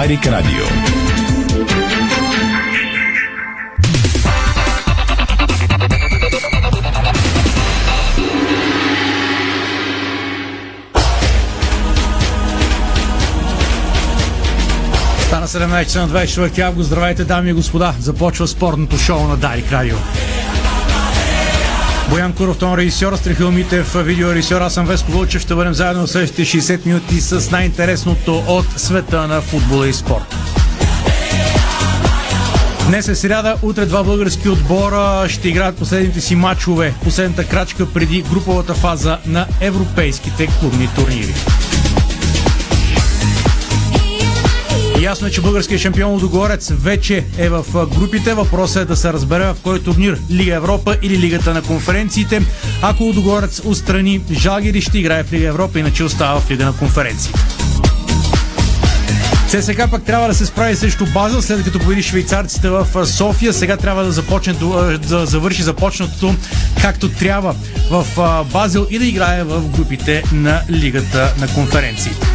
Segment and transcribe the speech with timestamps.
[0.00, 0.64] Дарик Радио.
[15.26, 16.86] Стана 17 часа на 24 август.
[16.86, 17.94] Здравейте, дами и господа.
[17.98, 19.96] Започва спортното шоу на Дарик Радио.
[22.10, 25.42] Боян Куров, тон режисьор, Страхил Митев, видеорежисьор, аз съм Веско Вълчев.
[25.42, 30.36] Ще бъдем заедно в следващите 60 минути с най-интересното от света на футбола и спорт.
[32.86, 38.22] Днес е сряда, утре два български отбора ще играят последните си матчове, последната крачка преди
[38.22, 41.34] груповата фаза на европейските клубни турнири.
[45.00, 48.34] Ясно е, че българският шампион Лудогорец вече е в групите.
[48.34, 52.42] Въпросът е да се разбере в кой турнир Лига Европа или Лигата на конференциите.
[52.82, 57.40] Ако Лудогорец устрани Жалгири, ще играе в Лига Европа, иначе остава в Лига на конференциите.
[59.48, 63.52] ЦСК пък трябва да се справи срещу Базел, след като победи швейцарците в София.
[63.52, 64.54] Сега трябва да започне
[65.08, 66.34] да завърши започнатото
[66.82, 67.54] както трябва
[67.90, 68.04] в
[68.52, 72.26] Базел и да играе в групите на Лигата на конференциите.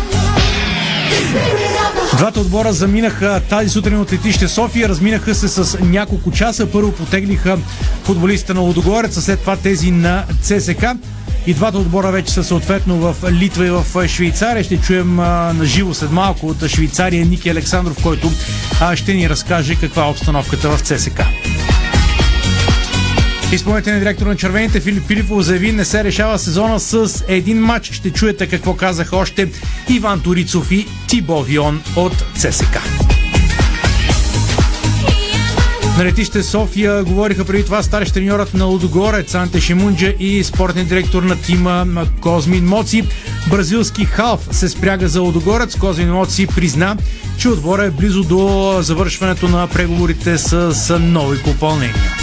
[2.14, 6.72] Двата отбора заминаха тази сутрин от летище София, разминаха се с няколко часа.
[6.72, 7.58] Първо потеглиха
[8.04, 10.86] футболистите на Лодогорец, а след това тези на ЦСК.
[11.48, 14.64] И двата отбора вече са съответно в Литва и в Швейцария.
[14.64, 18.32] Ще чуем на живо след малко от Швейцария Ники Александров, който
[18.82, 21.22] а, ще ни разкаже каква е обстановката в ЦСК.
[23.52, 27.92] Изпълнителният директор на червените Филип Филипов заяви не се решава сезона с един матч.
[27.92, 29.52] Ще чуете какво казаха още
[29.90, 32.80] Иван Турицов и Тибо Вион от ЦСК.
[35.98, 41.24] На летище София говориха преди това старещ треньорът на Лудогорец Анте Шимунджа и спортният директор
[41.24, 43.04] на тима Козмин Моци.
[43.50, 45.76] Бразилски халф се спряга за Лудогорец.
[45.76, 46.98] Козмин Моци призна,
[47.38, 52.15] че отбора е близо до завършването на преговорите с нови попълнения.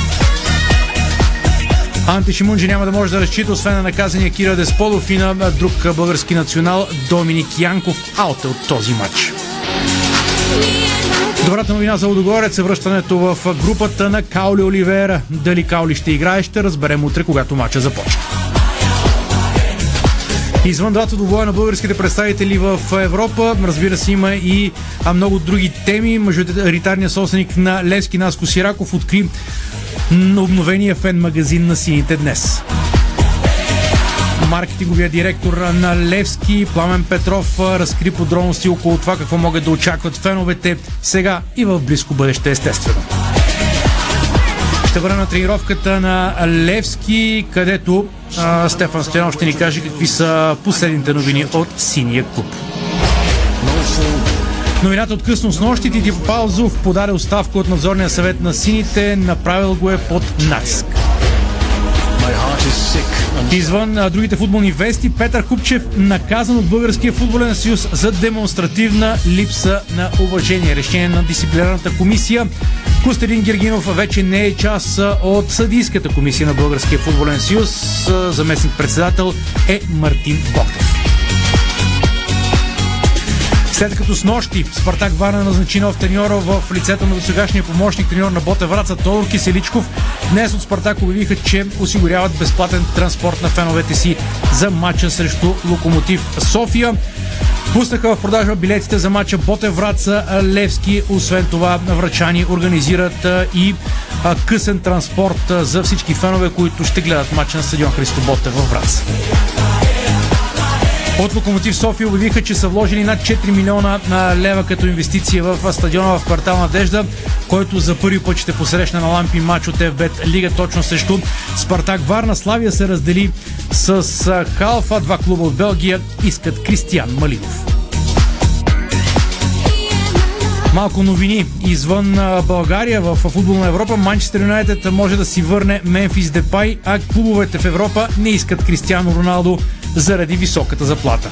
[2.06, 5.72] Анти Шимунджи няма да може да разчита, освен на наказания Кира Десполов и на друг
[5.96, 9.32] български национал Доминик Янков аут от този матч.
[11.44, 15.20] Добрата новина за Лудогорец е връщането в групата на Каули Оливера.
[15.30, 18.41] Дали Каули ще играе, ще разберем утре, когато матча започне.
[20.64, 24.72] Извън двата двубоя на българските представители в Европа, разбира се, има и
[25.14, 26.18] много други теми.
[26.18, 29.28] Мажоритарният собственик на Левски Наско Сираков откри
[30.36, 32.62] обновения фен магазин на сините днес.
[34.48, 40.76] Маркетинговия директор на Левски, Пламен Петров, разкри подробности около това какво могат да очакват феновете
[41.02, 43.31] сега и в близко бъдеще, естествено.
[44.92, 48.06] Ще върна на тренировката на Левски, където
[48.38, 52.46] а, Стефан Стоянов ще ни каже какви са последните новини от синия клуб.
[54.82, 59.74] Новината от късно с нощи Тити Палзов подаде оставка от надзорния съвет на сините, направил
[59.74, 61.01] го е под натиск.
[63.52, 69.80] Извън а, другите футболни вести, Петър Хупчев наказан от Българския футболен съюз за демонстративна липса
[69.96, 70.76] на уважение.
[70.76, 72.48] Решение на дисциплинарната комисия.
[73.04, 77.70] Костелин Гергинов вече не е част от съдийската комисия на Българския футболен съюз.
[78.30, 79.34] Заместник председател
[79.68, 81.01] е Мартин Богдев.
[83.82, 88.30] След като с нощи Спартак Варна назначи нов треньор в лицето на досегашния помощник треньор
[88.30, 89.88] на Боте Враца Тодор Киселичков,
[90.30, 94.16] днес от Спартак обявиха, че осигуряват безплатен транспорт на феновете си
[94.52, 96.94] за матча срещу Локомотив София.
[97.72, 101.02] Пуснаха в продажа билетите за матча Боте Враца Левски.
[101.08, 103.74] Освен това, врачани организират и
[104.46, 109.02] късен транспорт за всички фенове, които ще гледат матча на стадион Христо Боте във Враца.
[111.18, 115.72] От Локомотив София обявиха, че са вложили над 4 милиона на лева като инвестиция в
[115.72, 117.04] стадиона в квартал Надежда,
[117.48, 121.18] който за първи път ще посрещне на лампи матч от ФБЕТ Лига точно срещу
[121.56, 122.36] Спартак Варна.
[122.36, 123.30] Славия се раздели
[123.70, 125.00] с Халфа.
[125.00, 127.64] Два клуба от Белгия искат Кристиян Малинов.
[130.74, 133.96] Малко новини извън България в футболна Европа.
[133.96, 139.14] Манчестър Юнайтед може да си върне Мемфис Депай, а клубовете в Европа не искат Кристиано
[139.14, 139.58] Роналдо
[139.96, 141.30] заради високата заплата.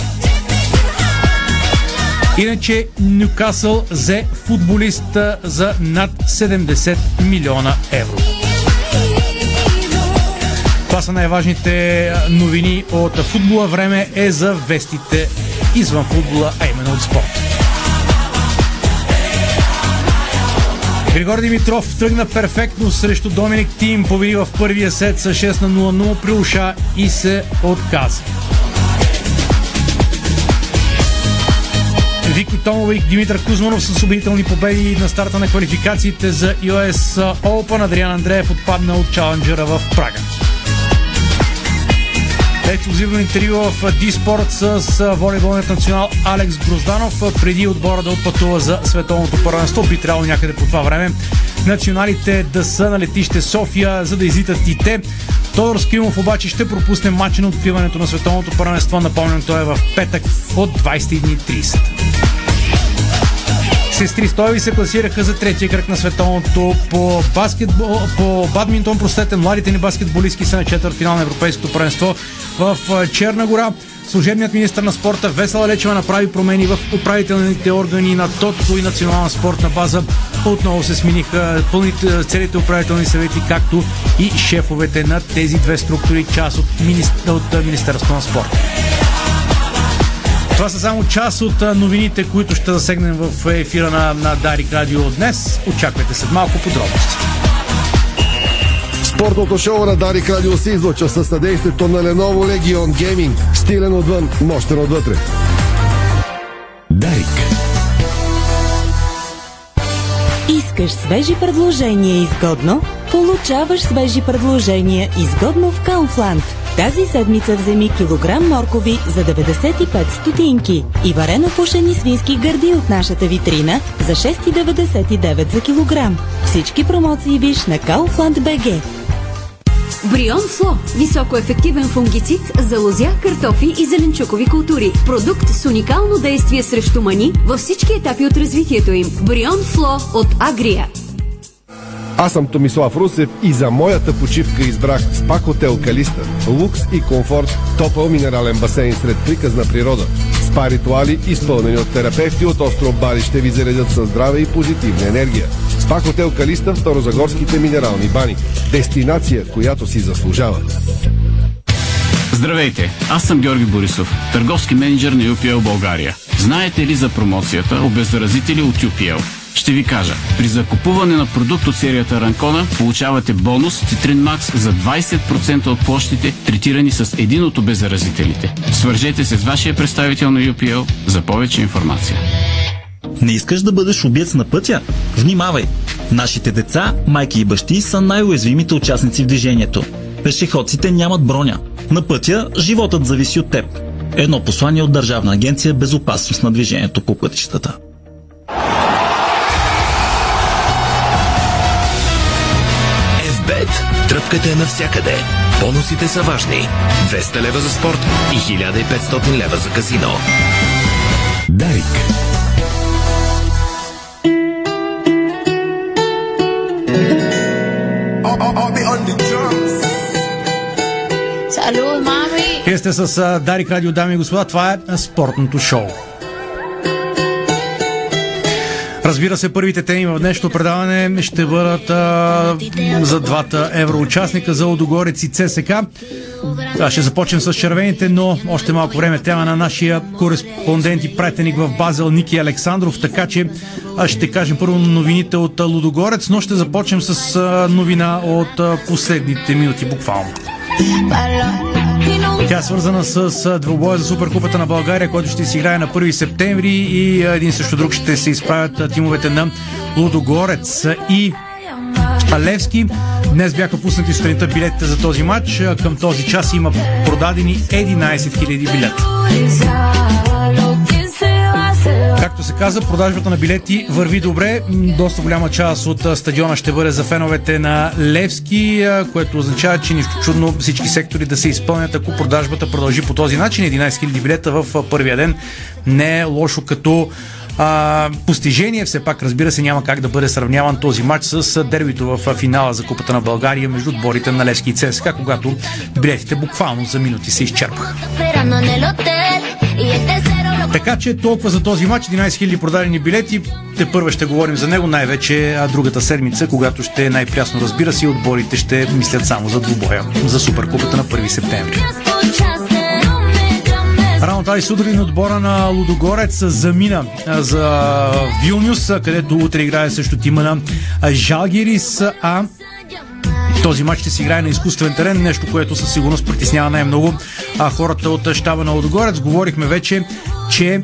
[2.39, 8.17] Иначе Нюкасъл взе футболист за над 70 милиона евро.
[10.89, 13.67] Това са най-важните новини от футбола.
[13.67, 15.29] Време е за вестите
[15.75, 17.50] извън футбола, а именно от спорт.
[21.15, 26.21] Григор Димитров тръгна перфектно срещу Доминик Тим, победи в първия сет с 6 на 0-0
[26.23, 28.23] при уша и се отказа.
[32.35, 37.35] Вик Петко Томова и Димитър Кузманов с убедителни победи на старта на квалификациите за US
[37.43, 37.85] Open.
[37.85, 40.19] Адриан Андреев отпадна от чаленджера в Прага.
[42.71, 49.45] Ексклюзивно интервю в Диспорт с волейболният национал Алекс Грозданов преди отбора да отпътува за световното
[49.45, 49.83] първенство.
[49.83, 51.11] Би трябвало някъде по това време
[51.67, 55.01] националите да са на летище София, за да излитат и те.
[55.55, 59.01] Тодор Скимов обаче ще пропусне матча на откриването на световното първенство.
[59.01, 60.23] Напомням, той е в петък
[60.57, 62.30] от 20.30.
[64.01, 68.99] Сестри Стоеви се класираха за третия кръг на световното по, баскетбол, по бадминтон.
[68.99, 72.15] Простете, младите ни баскетболистки са на четвърт финал на Европейското първенство
[72.59, 72.79] в
[73.13, 73.73] Черна гора.
[74.09, 79.31] Служебният министр на спорта Весела Лечева направи промени в управителните органи на ТОТКО и Национална
[79.31, 80.03] спортна база.
[80.47, 83.85] Отново се смениха пълните, целите управителни съвети, както
[84.19, 88.59] и шефовете на тези две структури, част от, министр, от Министерството на спорта.
[90.61, 95.11] Това са само част от новините, които ще засегнем в ефира на, на Дарик Радио
[95.11, 95.61] днес.
[95.67, 97.17] Очаквайте след малко подробности.
[99.05, 103.55] Спортното шоу на Дарик Радио се излъчва със съдействието на Lenovo Legion Gaming.
[103.55, 105.15] Стилен отвън, мощен отвътре.
[106.91, 107.27] Дарик.
[110.49, 112.83] Искаш свежи предложения изгодно?
[113.11, 116.43] Получаваш свежи предложения изгодно в Kaufland.
[116.81, 123.27] Тази седмица вземи килограм моркови за 95 стотинки и варено пушени свински гърди от нашата
[123.27, 126.19] витрина за 6,99 за килограм.
[126.47, 128.81] Всички промоции виж на Kaufland BG.
[130.05, 134.93] Брион Фло– високоефективен фунгицид за лозя, картофи и зеленчукови култури.
[135.07, 139.07] Продукт с уникално действие срещу мани във всички етапи от развитието им.
[139.23, 140.89] Брион Фло от Агрия.
[142.23, 146.23] Аз съм Томислав Русев и за моята почивка избрах спа хотел Калиста.
[146.49, 150.07] Лукс и комфорт, топъл минерален басейн сред приказна природа.
[150.47, 155.09] Спа ритуали, изпълнени от терапевти от остров Бали, ще ви заредят със здраве и позитивна
[155.09, 155.47] енергия.
[155.79, 158.37] Спа хотел Калиста в Старозагорските минерални бани.
[158.71, 160.59] Дестинация, която си заслужава.
[162.33, 166.17] Здравейте, аз съм Георги Борисов, търговски менеджер на UPL България.
[166.39, 169.40] Знаете ли за промоцията обеззаразители от UPL?
[169.55, 170.15] Ще ви кажа.
[170.39, 176.35] При закупуване на продукт от серията Ранкона получавате бонус Citrин Max за 20% от площите,
[176.47, 178.55] третирани с един от обеззаразителите.
[178.73, 182.17] Свържете се с вашия представител на UPL за повече информация.
[183.23, 184.81] Не искаш да бъдеш убиец на пътя?
[185.17, 185.65] Внимавай!
[186.13, 189.85] Нашите деца, майки и бащи са най-уязвимите участници в движението.
[190.25, 191.59] Пешеходците нямат броня.
[191.91, 193.65] На пътя животът зависи от теб.
[194.17, 197.77] Едно послание от Държавна агенция Безопасност на движението по пътищата.
[204.31, 205.15] Тръпката е навсякъде.
[205.61, 206.69] Бонусите са важни.
[207.11, 207.99] 200 лева за спорт
[208.33, 210.09] и 1500 лева за казино.
[211.49, 211.85] Дарик.
[221.51, 222.63] Салют, мами!
[222.67, 224.45] Вие сте с Дарик Радио, дами и господа.
[224.45, 226.10] Това е спортното шоу.
[229.05, 232.57] Разбира се, първите теми в днешното предаване ще бъдат а,
[233.01, 235.73] за двата евроучастника за Лодогорец и ЦСК.
[236.77, 241.57] Да, ще започнем с червените, но още малко време тема на нашия кореспондент и пратеник
[241.57, 243.47] в Базел Ники Александров, така че
[243.97, 248.79] аз ще кажем първо новините от Лудогорец, но ще започнем с а, новина от а,
[248.89, 250.31] последните минути буквално.
[252.49, 256.11] Тя е свързана с двубоя за Суперкупата на България, който ще си играе на 1
[256.11, 259.51] септември и един също друг ще се изправят тимовете на
[259.97, 261.33] Лудогорец и
[262.39, 262.87] Левски.
[263.33, 265.63] Днес бяха пуснати сутринта билетите за този матч.
[265.83, 266.73] Към този час има
[267.07, 269.07] продадени 11 000 билета.
[272.21, 274.61] Както се каза, продажбата на билети върви добре.
[274.71, 280.13] Доста голяма част от стадиона ще бъде за феновете на Левски, което означава, че нищо
[280.25, 283.65] чудно всички сектори да се изпълнят, ако продажбата продължи по този начин.
[283.65, 285.35] 11 000 билета в първия ден
[285.87, 287.11] не е лошо като
[287.59, 288.85] а, постижение.
[288.85, 292.75] Все пак, разбира се, няма как да бъде сравняван този матч с дербито в финала
[292.75, 295.57] за Купата на България между отборите на Левски и ЦСКА, когато
[296.01, 297.95] билетите буквално за минути се изчерпаха.
[300.73, 303.41] Така че толкова за този матч, 11 000 продадени билети.
[303.77, 308.07] Те първо ще говорим за него най-вече другата седмица, когато ще е най-прясно разбира се
[308.07, 311.85] отборите ще мислят само за двубоя, за Суперкупата на 1 септември.
[314.23, 318.07] Рано тази сутрин отбора на Лудогорец замина за
[318.45, 320.59] Вилнюс, където утре играе също тима на
[321.11, 322.45] Жалгирис, а
[323.63, 327.15] този матч ще се играе на изкуствен терен, нещо, което със сигурност притеснява най-много
[327.59, 329.21] а хората от щаба на Лудогорец.
[329.21, 330.05] Говорихме вече,
[330.51, 330.83] че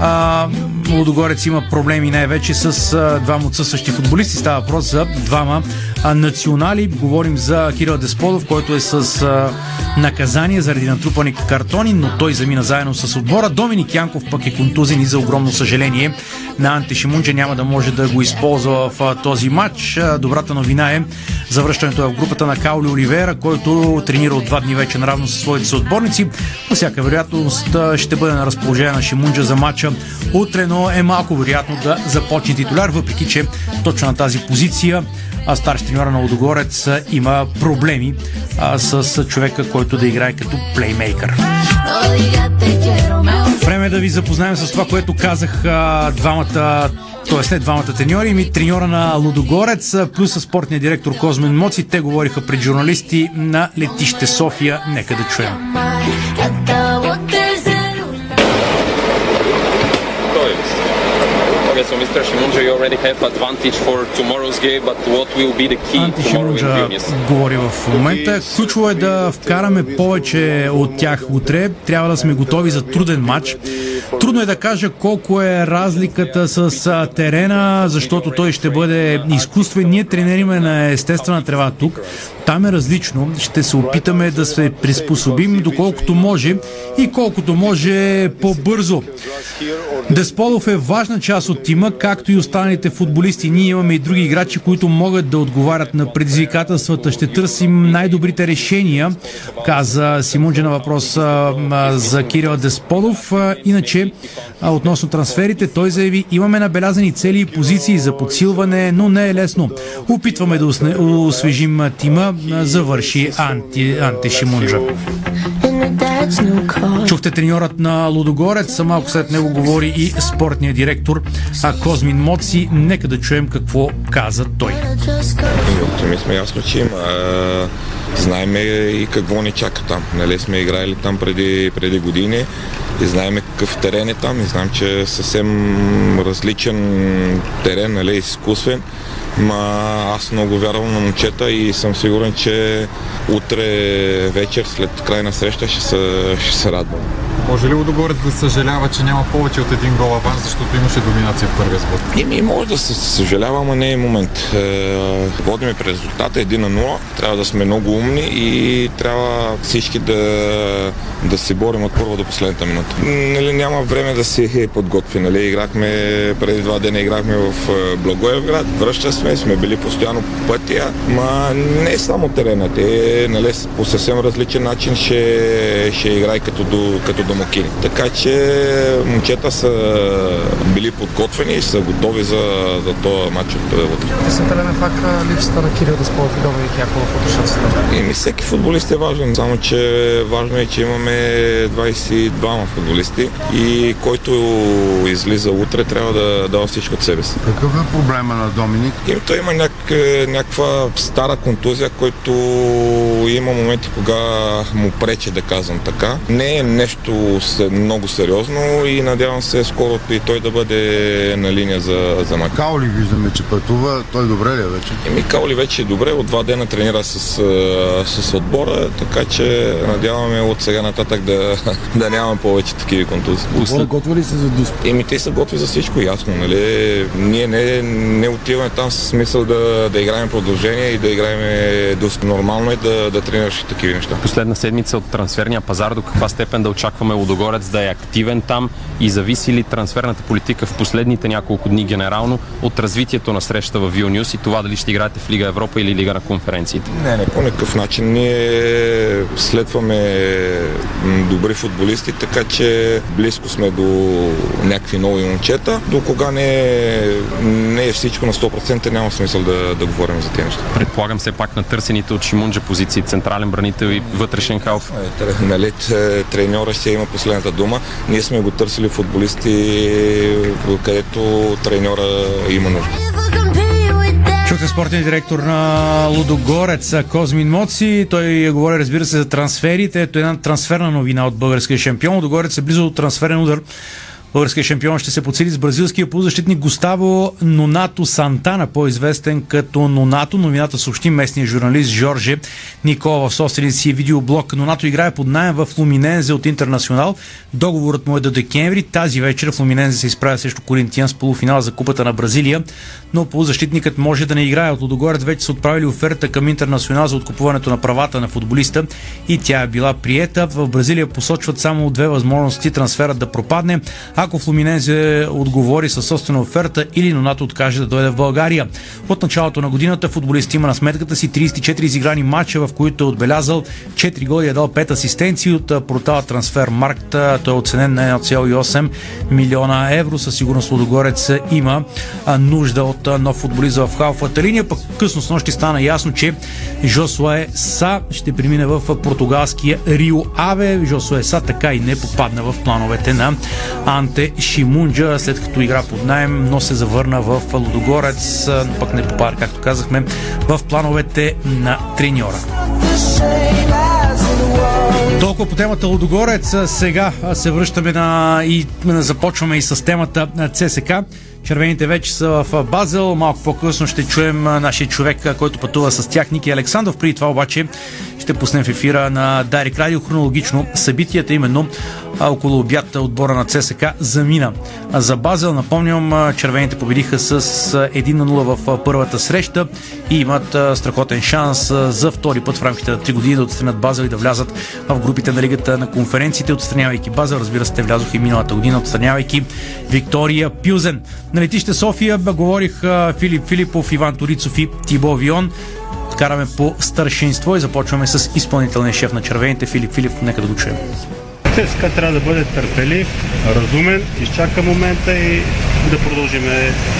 [0.00, 0.48] А,
[0.90, 4.36] Лудогорец има проблеми най-вече с а, двама отсъстващи футболисти.
[4.36, 5.62] Става въпрос за двама
[6.04, 6.86] а, национали.
[6.86, 9.50] Говорим за Кирил Десподов, който е с а,
[10.00, 13.48] наказание заради натрупани картони, но той замина заедно с отбора.
[13.48, 16.14] Доминик Янков пък е контузен и за огромно съжаление
[16.58, 20.00] на Анте Шимунджа няма да може да го използва в този матч.
[20.18, 21.02] Добрата новина е
[21.50, 25.66] завръщането в групата на Каули Оливера, който тренира от два дни вече наравно с своите
[25.66, 26.28] съотборници.
[26.68, 29.92] По всяка вероятност ще бъде на разположение на Шимунджа за матча
[30.32, 33.44] утре, но е малко вероятно да започне титуляр, въпреки че
[33.84, 35.02] точно на тази позиция
[35.50, 38.14] а старши треньора на Лодогорец има проблеми
[38.58, 41.34] а, с човека, който да играе като плеймейкър.
[43.68, 46.90] Време е да ви запознаем с това, което казах а, двамата
[47.28, 47.42] т.е.
[47.42, 51.88] след двамата треньори, ми треньора на Лудогорец, плюс спортния директор Козмен Моци.
[51.88, 54.82] Те говориха пред журналисти на летище София.
[54.88, 55.74] Нека да чуем.
[61.78, 62.24] Okay, so Mr.
[62.24, 66.22] Shimunja, you already have advantage for tomorrow's game, but what will be the key Анти
[66.22, 66.88] Шимунджа
[67.28, 68.40] говори в момента.
[68.56, 71.68] Ключово е да вкараме повече от тях утре.
[71.68, 73.56] Трябва да сме готови за труден матч.
[74.20, 79.90] Трудно е да кажа колко е разликата с терена, защото той ще бъде изкуствен.
[79.90, 82.00] Ние тренериме на естествена трева тук.
[82.48, 83.30] Там е различно.
[83.38, 86.56] Ще се опитаме да се приспособим доколкото може
[86.98, 89.02] и колкото може по-бързо.
[90.10, 93.50] Десполов е важна част от тима, както и останалите футболисти.
[93.50, 97.12] Ние имаме и други играчи, които могат да отговарят на предизвикателствата.
[97.12, 99.10] Ще търсим най-добрите решения,
[99.66, 101.14] каза Симунджи на въпрос
[101.90, 103.32] за Кирил Десполов.
[103.64, 104.12] Иначе,
[104.62, 109.70] относно трансферите, той заяви, имаме набелязани цели и позиции за подсилване, но не е лесно.
[110.08, 110.66] Опитваме да
[111.00, 114.30] освежим тима, завърши Анти, Анти.
[117.06, 121.22] Чухте треньорът на Лудогорец, малко след него говори и спортният директор
[121.62, 122.68] а, Козмин Моци.
[122.72, 124.72] Нека да чуем какво каза той.
[125.82, 127.68] Оптимизме ясно, че има.
[128.16, 130.02] Знаеме и какво ни чака там.
[130.14, 132.44] Нали сме играли там преди, преди години
[133.02, 138.82] и знаем какъв терен е там и знам, че е съвсем различен терен, нали, изкуствен.
[139.38, 142.88] Ма аз много вярвам на момчета и съм сигурен, че
[143.28, 143.64] утре
[144.28, 147.27] вечер след крайна среща ще се, ще се радвам.
[147.48, 151.48] Може ли Лудогорец да съжалява, че няма повече от един гол аванс, защото имаше доминация
[151.48, 152.20] в първия сбор?
[152.20, 154.54] Еми, може да се съжалява, ама не е момент.
[154.54, 154.96] Е,
[155.44, 156.96] водиме през резултата 1 на 0.
[157.16, 160.92] Трябва да сме много умни и трябва всички да,
[161.24, 162.96] да се борим от първа до последната минута.
[163.04, 165.20] Нали, няма време да си подготви.
[165.20, 165.46] Нали.
[165.46, 165.88] Играхме
[166.40, 168.66] преди два дена играхме в е, Благоевград.
[168.78, 170.92] Връща сме, сме били постоянно по пътя.
[171.08, 172.68] Ма не е само терена.
[172.74, 177.70] Те нали, по съвсем различен начин ще, ще играе като, до, като домакини.
[177.82, 179.70] Така че момчета са
[180.74, 182.42] били подготвени и са готови за,
[182.84, 184.06] за този матч от е, утре.
[184.22, 184.94] Действителен е факт
[185.30, 187.96] липсата на Кирил Десполов и Доминик Яков от шансата.
[187.96, 191.10] Еми, всеки футболист е важен, само че важно е, че имаме
[191.68, 194.32] 22 футболисти и който
[195.06, 197.34] излиза утре трябва да дава всичко от себе си.
[197.44, 198.94] Какъв е проблема на Доминик?
[199.08, 199.90] И той има няк,
[200.28, 202.30] някаква стара контузия, който
[203.28, 204.14] има моменти, кога
[204.74, 206.16] му прече, да казвам така.
[206.28, 207.12] Не е нещо
[207.70, 212.56] много сериозно и надявам се скоро и той да бъде на линия за, за накал.
[212.56, 214.02] Каоли виждаме, че пътува.
[214.12, 214.92] Той добре ли е вече?
[215.06, 217.18] Еми, Каули вече е добре, от два дена тренира с,
[218.06, 221.56] с отбора, така че надяваме от сега нататък да,
[221.96, 223.86] да нямаме повече такива контузии.
[223.86, 224.74] готви ли се за Дусп?
[224.84, 227.06] Еми, те са готви за всичко, ясно, нали?
[227.16, 232.26] Ние не, не отиваме там с смисъл да, да играем продължение и да играем доста
[232.26, 234.16] нормално и да, да тренираш и такива неща.
[234.22, 238.70] последна седмица от трансферния пазар, до каква степен да очакваме Лудогорец да е активен там
[239.00, 243.88] и зависи ли трансферната политика в последните няколко дни генерално от развитието на среща в
[243.88, 246.90] Вилнюс и това дали ще играете в Лига Европа или Лига на конференциите?
[247.04, 248.12] Не, не, по никакъв начин.
[248.12, 249.98] Ние следваме
[251.30, 253.82] добри футболисти, така че близко сме до
[254.64, 255.80] някакви нови момчета.
[255.86, 260.28] До кога не, е- не е всичко на 100%, няма смисъл да, да говорим за
[260.28, 260.60] тези неща.
[260.74, 264.92] Предполагам все пак на търсените от Шимунджа позиции, централен бранител и вътрешен халф.
[264.92, 267.80] Е, Нали, т- треньора ще има последната дума.
[268.08, 269.50] Ние сме го търсили футболисти,
[270.84, 272.88] където треньора има нужда.
[274.48, 278.06] Чухте спортния директор на Лудогорец Козмин Моци.
[278.10, 280.02] Той говори, разбира се, за трансферите.
[280.02, 282.14] Ето една трансферна новина от българския шампион.
[282.14, 283.60] Лудогорец е близо до трансферен удар
[284.32, 290.38] Българския шампион ще се подсили с бразилския полузащитник Густаво Нонато Сантана, по-известен като Нонато.
[290.38, 292.36] Новината съобщи местния журналист Жорже
[292.84, 294.56] Никола в собствения си видеоблог.
[294.56, 297.14] Нонато играе под найем в Луминензе от Интернационал.
[297.54, 298.82] Договорът му е до декември.
[298.82, 302.64] Тази вечер Луминензе се изправя срещу Коринтиян с полуфинал за Купата на Бразилия,
[303.14, 304.70] но полузащитникът може да не играе.
[304.70, 308.86] От Лудогорец вече са отправили оферта към Интернационал за откупуването на правата на футболиста
[309.28, 310.46] и тя е била приета.
[310.46, 313.80] В Бразилия посочват само две възможности трансферът да пропадне
[314.20, 318.68] ако Флуминензе отговори със собствена оферта или Нонато откаже да дойде в България.
[319.08, 323.06] От началото на годината футболист има на сметката си 34 изиграни матча, в които е
[323.06, 327.10] отбелязал 4 голи и е дал 5 асистенции от портала Трансфер Маркт.
[327.44, 328.90] Той е оценен на 1,8
[329.30, 330.18] милиона евро.
[330.18, 331.84] Със сигурност Лудогорец има
[332.38, 334.68] нужда от нов футболист в халфата линия.
[334.68, 336.34] Пък късно с нощи стана ясно, че
[336.84, 340.80] Жосуе Са ще премине в португалския Рио Аве.
[340.84, 343.34] Жосуе Са така и не попадна в плановете на
[344.08, 348.48] Анте Шимунджа, след като игра под найем, но се завърна в Лудогорец,
[348.80, 350.04] пък не попада, както казахме,
[350.48, 352.36] в плановете на треньора.
[355.20, 356.54] Толкова по темата Лудогорец.
[356.66, 360.92] Сега се връщаме на и започваме и с темата ЦСК.
[361.48, 363.14] Червените вече са в Базел.
[363.14, 366.96] Малко по-късно ще чуем нашия човек, който пътува с тях, Ники Александров.
[366.96, 367.66] Преди това обаче
[368.18, 371.66] ще пуснем в ефира на Дарик Радио хронологично събитията, именно
[372.20, 374.52] около обяд отбора на ЦСК замина.
[374.92, 379.66] За Базел, напомням, червените победиха с 1 на 0 в първата среща
[380.10, 384.04] и имат страхотен шанс за втори път в рамките на 3 години да отстранят Базел
[384.04, 384.52] и да влязат
[384.88, 387.38] в групите на лигата на конференциите, отстранявайки Базел.
[387.38, 389.44] Разбира се, те влязоха и миналата година, отстранявайки
[389.90, 391.02] Виктория Пюзен.
[391.38, 392.80] На летище София говорих
[393.18, 395.52] Филип Филипов, Иван Торицов и Тибо Вион
[396.18, 400.12] караме по старшинство и започваме с изпълнителния шеф на червените Филип Филип.
[400.22, 400.76] Нека да го чуем.
[401.54, 403.08] ЦСКА трябва да бъде търпелив,
[403.56, 405.42] разумен, изчака момента и
[405.90, 406.44] да продължим.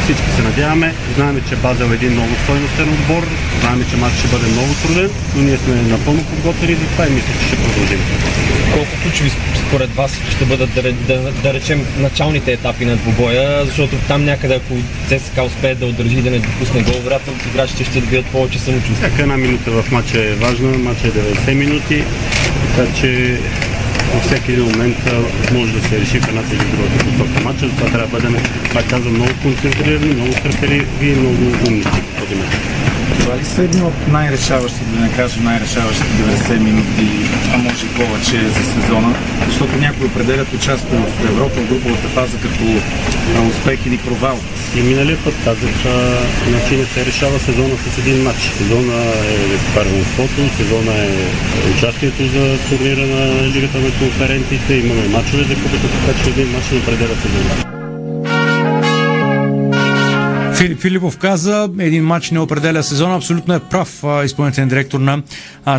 [0.04, 0.94] Всички се надяваме.
[1.14, 3.26] Знаем, че Базел е един много стойностен отбор.
[3.61, 7.11] Знаем, че матч ще бъде много труден, но ние сме напълно подготвени за това и
[7.11, 8.00] мисля, че ще продължим.
[8.75, 9.30] Колко ключови
[9.68, 14.54] според вас ще бъдат, да, да, да речем, началните етапи на двубоя, защото там някъде,
[14.54, 14.75] ако
[15.08, 18.97] ЦСКА успее да удържи да не допусне гол, вероятно играчите ще добият повече самочувствие.
[19.08, 22.04] Всяка една минута в матча е важна, матча е 90 минути,
[22.76, 23.38] така че
[24.14, 24.97] във всеки един момент
[25.52, 27.68] може да се реши в едната или другата посока матча.
[27.68, 28.36] Затова трябва да бъдем,
[28.75, 31.84] пак казвам, много концентрирани, много търпеливи и много умни
[33.21, 37.07] Това ли са едни от най-решаващите, да не кажа най-решаващите 90 минути,
[37.54, 39.15] а може и повече за сезона?
[39.47, 42.65] Защото някои определят участие в Европа, в груповата фаза като
[43.49, 44.39] успех или провал.
[44.76, 45.75] И миналия път казах,
[46.49, 48.43] значи не се решава сезона с един матч.
[48.59, 51.11] Сезона е първенството, сезона е
[51.76, 56.65] участието за турнира на Лигата на конференциите, имаме мачове за купата, така че един мач
[56.73, 57.77] не определя сезона.
[60.58, 63.16] Филип Филипов каза, един матч не определя сезона.
[63.16, 65.23] Абсолютно е прав изпълнителен директор на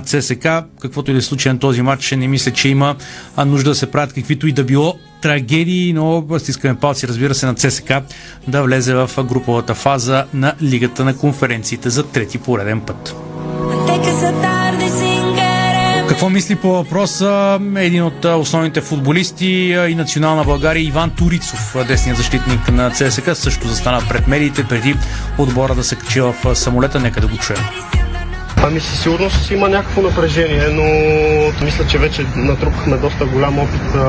[0.06, 0.48] ЦСК.
[0.82, 2.96] Каквото и да е случай на този матч, не мисля, че има
[3.46, 7.56] нужда да се правят каквито и да било трагедии, но стискаме палци, разбира се, на
[7.56, 7.94] ЦСК
[8.48, 13.16] да влезе в груповата фаза на Лигата на конференциите за трети пореден път.
[16.20, 19.48] Какво мисли по въпроса един от основните футболисти
[19.90, 24.96] и национална България Иван Турицов, десният защитник на ЦСК, също застана пред медиите преди
[25.38, 27.00] отбора да се качи в самолета.
[27.00, 27.60] Нека да го чуем.
[28.64, 30.84] Ами със сигурност има някакво напрежение, но
[31.66, 34.00] мисля, че вече натрупахме доста голям опит а,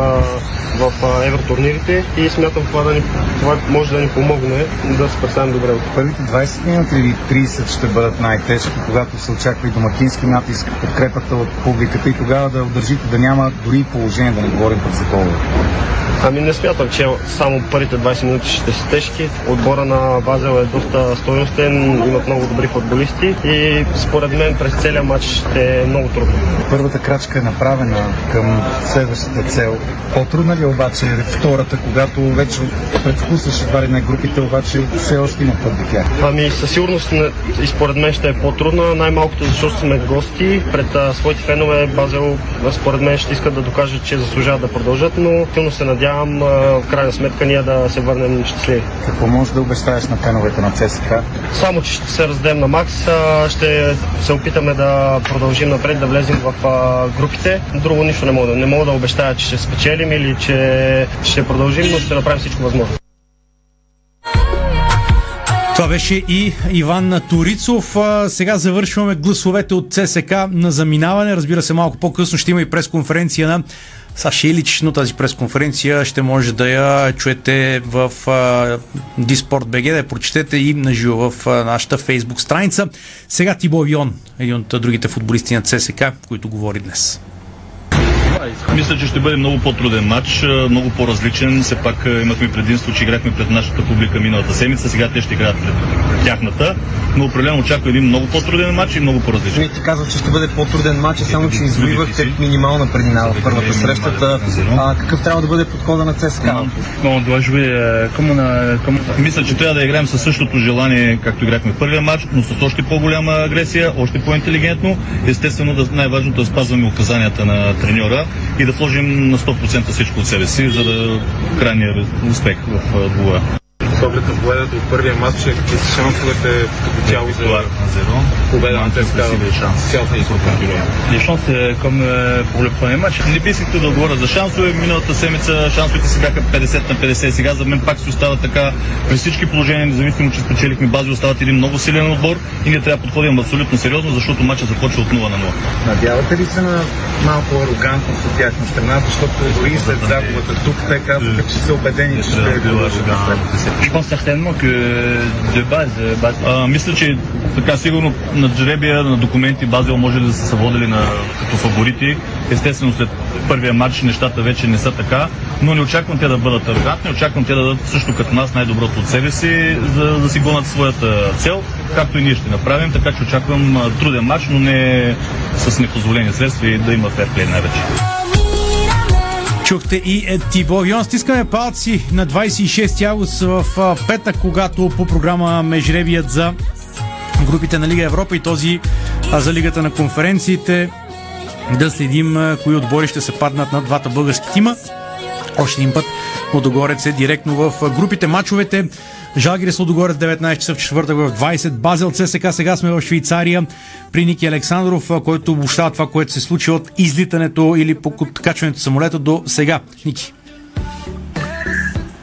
[0.79, 3.03] в а, евротурнирите и смятам това, да ни,
[3.41, 5.69] това може да ни помогне да се представим добре.
[5.95, 11.37] Първите 20 минути или 30 ще бъдат най-тежки, когато се очаква и домакински натиск, подкрепата
[11.37, 15.05] от публиката и тогава да удържите да няма дори положение да не говорим пък за
[15.05, 15.31] голове.
[16.25, 19.29] Ами не смятам, че само първите 20 минути ще са тежки.
[19.49, 25.03] Отбора на Базел е доста стойностен, имат много добри футболисти и според мен през целия
[25.03, 26.33] матч ще е много трудно.
[26.71, 29.77] Първата крачка е направена към следващата цел.
[30.15, 32.61] По-трудна ли е обаче втората, когато вече
[33.05, 36.07] предвкусваш едва ли на групите, обаче все още има път до тях?
[36.23, 37.13] Ами със сигурност
[37.63, 41.87] и според мен ще е по-трудна, най-малкото защото сме гости пред а, своите фенове.
[41.87, 42.39] Базел
[42.71, 46.39] според мен ще искат да докажат, че заслужават да продължат, но силно се надявам надявам
[46.83, 48.83] в крайна сметка ние да се върнем щастливи.
[49.07, 51.23] Какво можеш да обещаеш на феновете на ЦСКА?
[51.53, 53.09] Само, че ще се раздадем на макс,
[53.49, 56.55] ще се опитаме да продължим напред, да влезем в
[57.19, 57.61] групите.
[57.75, 58.57] Друго нищо не мога да.
[58.57, 62.63] Не мога да обещая, че ще спечелим или че ще продължим, но ще направим всичко
[62.63, 62.97] възможно.
[65.77, 67.97] Това беше и Иван Турицов.
[68.29, 71.37] Сега завършваме гласовете от ЦСК на заминаване.
[71.37, 73.63] Разбира се, малко по-късно ще има и пресконференция на
[74.17, 78.13] Саша Илич, но тази пресконференция ще може да я чуете в
[79.67, 82.89] БГ, да я прочетете и наживо в а, нашата фейсбук страница.
[83.29, 87.21] Сега Тибо Вион, един от другите футболисти на ЦСК, които говори днес.
[88.75, 91.63] Мисля, че ще бъде много по-труден матч, много по-различен.
[91.63, 95.57] Все пак имахме предимство, че играхме пред нашата публика миналата седмица, сега те ще играят
[95.57, 95.75] пред
[96.25, 96.75] тяхната.
[97.17, 99.69] Но определено очаква един много по-труден матч и много по-различен.
[99.75, 104.39] Ти казах, че ще бъде по-труден матч, само че извоювахте минимална предина в първата среща.
[104.79, 106.65] А, какъв трябва да бъде подхода на ЦСКА?
[109.19, 112.63] Мисля, че трябва да играем със същото желание, както играхме в първия матч, но с
[112.63, 114.99] още по-голяма агресия, още по-интелигентно.
[115.27, 118.27] Естествено, най-важното е да спазваме указанията на треньора
[118.59, 121.21] и да вложим на 100% всичко от себе си, за да
[121.59, 123.60] крайния успех в двоя.
[124.01, 126.49] С оглед на победата от първия матч, какви са шансовете
[126.85, 127.63] като цяло за
[128.51, 129.25] победа на ЦСКА.
[129.77, 130.25] в цялата ни
[131.13, 132.01] Les chances, comme
[132.53, 134.73] pour le premier match, не бих искал да отговоря за шансове.
[134.73, 137.31] Миналата седмица шансовете си бяха 50 на 50.
[137.31, 138.73] Сега за мен пак си остава така.
[139.09, 142.37] При всички положения, независимо, че спечелихме бази, остават един много силен отбор
[142.67, 145.41] и ние трябва да подходим абсолютно сериозно, защото матчът започва от 0 на 0.
[145.87, 146.83] Надявате ли се на
[147.25, 152.23] малко арогантност от тяхна страна, защото дори след загубата тук те казаха, че са убедени,
[152.23, 152.61] че ще е
[153.91, 154.73] Je pense certainement que
[155.57, 155.91] de base,
[156.23, 156.37] base...
[156.47, 157.17] А, мисля, че
[157.55, 161.03] така сигурно на жребия, на документи Базел може да са се водили на,
[161.41, 162.17] като фаворити.
[162.51, 163.09] Естествено след
[163.49, 165.29] първия матч нещата вече не са така,
[165.63, 169.01] но не очаквам те да бъдат арогантни, очаквам те да дадат също като нас най-доброто
[169.01, 171.63] от себе си, за да си гонат своята цел,
[171.95, 175.15] както и ние ще направим, така че очаквам труден матч, но не
[175.57, 177.81] с непозволени средства и да има ферплей най-вече.
[179.71, 181.05] Чухте и е, Тибо Вион.
[181.05, 183.65] Стискаме палци на 26 август в
[184.07, 186.55] петък, когато по програма Межребият за
[187.51, 188.81] групите на Лига Европа и този
[189.33, 190.91] за Лигата на конференциите
[191.79, 194.77] да следим кои отбори ще се паднат на двата български тима.
[195.59, 196.05] Още един път
[196.55, 198.27] Лодогорец е директно в групите.
[198.27, 198.85] Мачовете
[199.37, 201.81] Жалгирис Лодогорец 19 часа в четвъртък в 20.
[201.81, 203.63] Базел ЦСК сега сме в Швейцария
[204.13, 207.97] при Ники Александров, който обобщава това, което се случи от излитането или
[208.43, 209.81] качването самолета до сега.
[210.07, 210.33] Ники.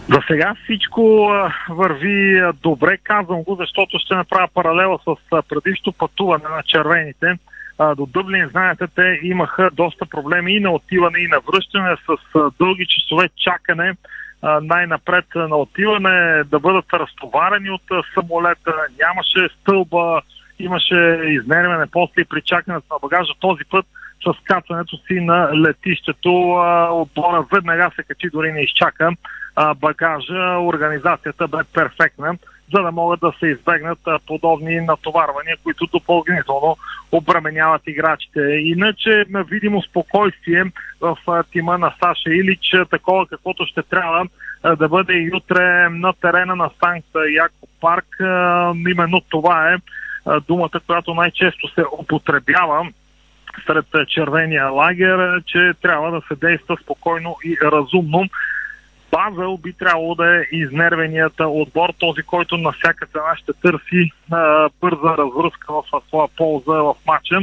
[0.10, 1.30] За сега всичко
[1.70, 5.16] върви добре, казвам го, защото ще направя паралела с
[5.50, 7.38] предишното пътуване на червените.
[7.98, 12.86] До Дъблин, знаете, те имаха доста проблеми и на отиване, и на връщане с дълги
[12.86, 13.94] часове чакане
[14.62, 17.82] най-напред на отиване, да бъдат разтоварени от
[18.14, 20.22] самолета, нямаше стълба,
[20.60, 23.34] имаше изнервяне после и при чакането на багажа.
[23.40, 23.86] Този път
[24.26, 26.32] с кацането си на летището
[26.92, 29.12] отбора веднага се качи, дори не изчака
[29.76, 30.58] багажа.
[30.60, 32.38] Организацията бе перфектна,
[32.74, 36.78] за да могат да се избегнат подобни натоварвания, които допълнително
[37.12, 38.42] обременяват играчите.
[38.42, 40.64] Иначе на видимо спокойствие
[41.02, 41.18] в
[41.52, 44.26] тима на Саша Илич, такова каквото ще трябва
[44.78, 48.06] да бъде и утре на терена на Санкт Яко парк.
[48.90, 49.78] Именно това е
[50.48, 52.88] думата, която най-често се употребява
[53.66, 58.24] сред червения лагер, че трябва да се действа спокойно и разумно.
[59.12, 64.70] Базел би трябвало да е изнервеният отбор, този, който на всяка цена ще търси а,
[64.82, 67.40] бърза развръзка в своя полза в матча.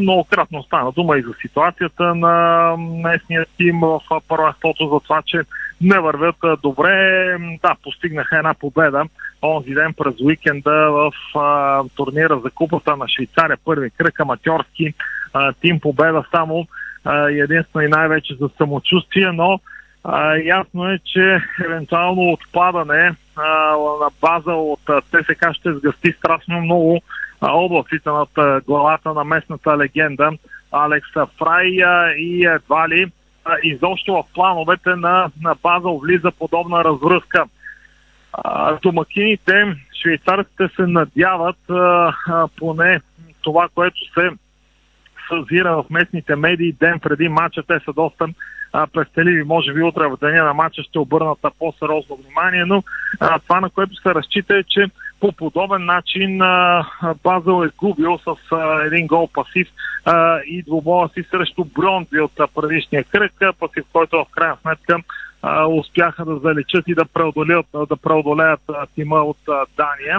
[0.00, 5.42] Многократно стана дума и за ситуацията на местния тим в първенството, за това, че
[5.80, 7.36] не вървят добре.
[7.62, 9.04] Да, постигнаха една победа
[9.42, 14.94] онзи ден през уикенда в а, турнира за купата на Швейцария, първи кръг аматьорски
[15.32, 16.66] а, тим победа само
[17.30, 19.60] единствено и най-вече за самочувствие, но
[20.04, 23.42] а, ясно е, че евентуално отпадане а,
[23.76, 27.00] на база от ТСК ще сгъсти страшно много
[27.40, 30.30] а, облаците над а, главата на местната легенда
[30.72, 31.68] Алекс Фрай
[32.18, 33.12] и едва ли
[33.44, 37.44] а, изобщо в плановете на, на Базел влиза подобна развръзка.
[38.32, 43.00] А, домакините, швейцарците се надяват а, а, поне
[43.42, 44.30] това, което се
[45.28, 47.62] съзира в местните медии ден преди матча.
[47.62, 48.26] Те са доста
[48.74, 49.44] а, пестеливи.
[49.44, 52.82] Може би утре в деня на матча ще обърнат на по-сериозно внимание, но
[53.20, 54.86] а, това, на което се разчита е, че
[55.20, 56.86] по подобен начин а,
[57.24, 59.68] Базел е губил с а, един гол пасив
[60.04, 64.98] а, и двубоя си срещу Бронзи от предишния кръг, пасив, който в крайна сметка
[65.42, 70.18] а, успяха да залечат и да преодолеят, да преодолеят а, тима от а, Дания.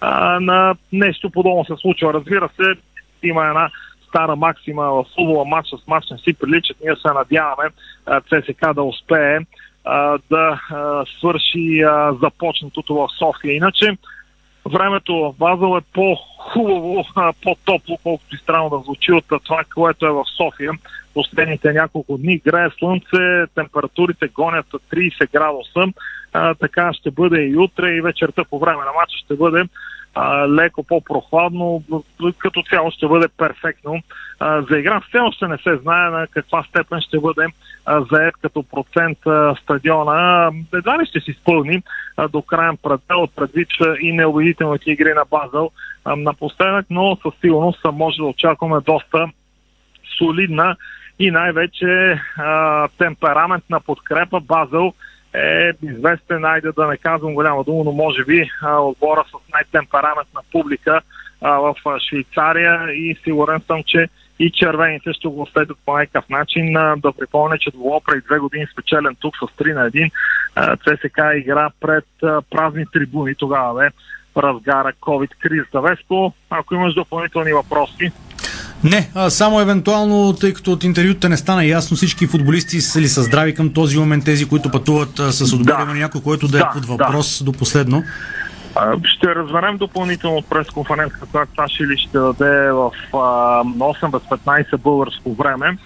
[0.00, 2.14] А, на нещо подобно се случва.
[2.14, 2.74] Разбира се,
[3.22, 3.70] има една
[4.08, 6.76] стара максима в футбола матч с матч не си приличат.
[6.84, 7.70] Ние се надяваме
[8.06, 9.38] ЦСК да успее
[10.30, 10.60] да
[11.18, 11.84] свърши
[12.22, 13.54] започнатото в София.
[13.54, 13.96] Иначе
[14.66, 17.04] времето в Базел е по-хубаво,
[17.42, 20.72] по-топло, колкото и странно да звучи от това, което е в София.
[21.14, 25.92] Последните няколко дни грее слънце, температурите гонят 30 градуса,
[26.60, 29.64] така ще бъде и утре и вечерта по време на матча ще бъде
[30.18, 31.82] а, леко по-прохладно,
[32.38, 34.00] като цяло ще бъде перфектно.
[34.40, 37.46] А, за игра все още не се знае на каква степен ще бъде
[37.86, 40.50] а, заед като процент а, стадиона.
[40.74, 41.82] Едва ли ще си изпълни
[42.16, 43.68] а, до крайен предел, предвид
[44.00, 45.70] и неубедителните игри на Базел
[46.04, 49.28] а, напоследък, но със сигурност може да очакваме доста
[50.18, 50.76] солидна
[51.18, 54.40] и най-вече а, темпераментна подкрепа.
[54.40, 54.92] Базел
[55.36, 60.40] е известен, айде да не казвам голяма дума, но може би а, отбора с най-темпераментна
[60.52, 61.00] публика
[61.40, 61.74] а, в
[62.08, 66.76] Швейцария и сигурен съм, че и червените ще го следват по някакъв начин.
[66.76, 70.10] А, да припомня, че било преди две години спечелен тук с 3 на 1.
[70.54, 73.34] А, ЦСК игра пред а, празни трибуни.
[73.34, 73.90] Тогава бе
[74.42, 75.80] разгара COVID кризата.
[75.80, 78.12] Веско, ако имаш допълнителни въпроси,
[78.84, 83.08] не, а само евентуално, тъй като от интервюта не стана ясно, всички футболисти са ли
[83.08, 85.82] са здрави към този момент, тези, които пътуват а, с отбор, да.
[85.82, 87.44] има някой, който да, да е под въпрос да.
[87.44, 88.02] до последно?
[89.04, 93.16] Ще разберем допълнително от пресконференцията, която Саши ли ще даде в а,
[93.64, 95.78] 8 без 15 българско време.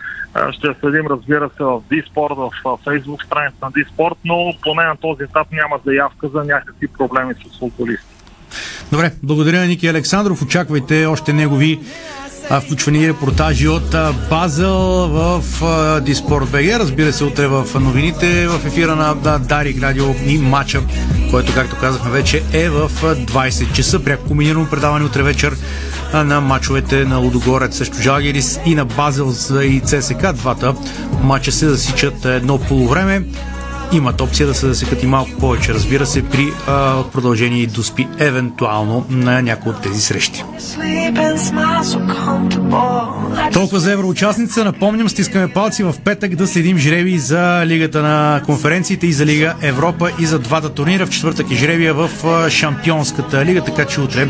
[0.50, 5.22] Ще следим, разбира се, в Диспорт, в Facebook страница на Диспорт, но поне на този
[5.22, 8.06] етап няма заявка за някакви проблеми с футболисти.
[8.92, 10.42] Добре, благодаря на Ники Александров.
[10.42, 11.80] Очаквайте още негови
[12.58, 13.96] включвани репортажи от
[14.30, 15.42] Базел в
[16.00, 16.64] Диспорт БГ.
[16.64, 20.82] Разбира се, утре в новините в ефира на Дарик Радио и матча,
[21.30, 24.04] който, както казахме вече, е в 20 часа.
[24.04, 25.56] Пряко комбинирано предаване утре вечер
[26.14, 30.32] на матчовете на Лудогорец срещу Жалгерис и на Базел и ЦСК.
[30.32, 30.74] Двата
[31.22, 33.22] матча се засичат едно полувреме
[33.92, 38.08] имат опция да се засекат и малко повече, разбира се, при а, продължение и доспи,
[38.18, 40.44] евентуално на някои от тези срещи.
[43.52, 44.64] Толкова за евроучастница.
[44.64, 49.54] Напомням, стискаме палци в петък да следим жреби за Лигата на конференциите и за Лига
[49.62, 51.06] Европа и за двата турнира.
[51.06, 52.10] В четвъртък е жребия в
[52.50, 54.28] Шампионската лига, така че утре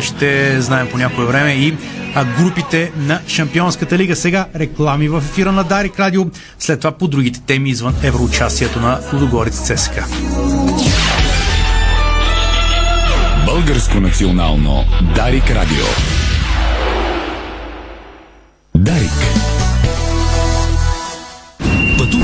[0.00, 1.76] ще знаем по някое време и
[2.24, 4.16] групите на Шампионската лига.
[4.16, 6.26] Сега реклами в ефира на Дарик Радио,
[6.58, 10.06] след това по другите теми извън евроучастието на Лудогорец ЦСКА.
[13.46, 15.86] Българско национално Дарик Радио.
[18.74, 19.35] Дарик.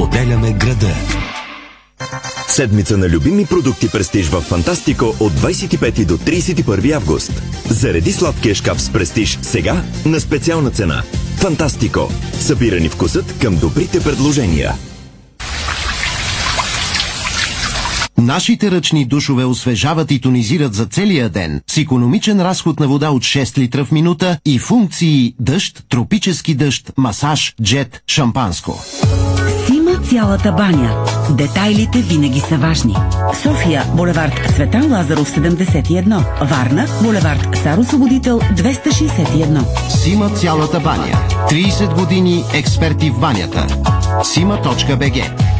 [0.00, 0.94] Споделяме града.
[2.48, 7.42] Седмица на любими продукти Престиж в Фантастико от 25 до 31 август.
[7.70, 11.02] Зареди сладкия шкаф с Престиж сега на специална цена.
[11.36, 12.08] Фантастико.
[12.32, 14.74] Събирани вкусът към добрите предложения.
[18.20, 23.22] Нашите ръчни душове освежават и тонизират за целия ден с економичен разход на вода от
[23.22, 28.78] 6 литра в минута и функции дъжд, тропически дъжд, масаж, джет, шампанско.
[29.66, 31.04] Сима цялата баня.
[31.30, 32.96] Детайлите винаги са важни.
[33.42, 36.48] София, булевард Цветан Лазаров 71.
[36.50, 39.88] Варна, булевард Цар Освободител 261.
[39.88, 41.18] Сима цялата баня.
[41.50, 43.66] 30 години експерти в банята.
[44.24, 45.59] Сима.бг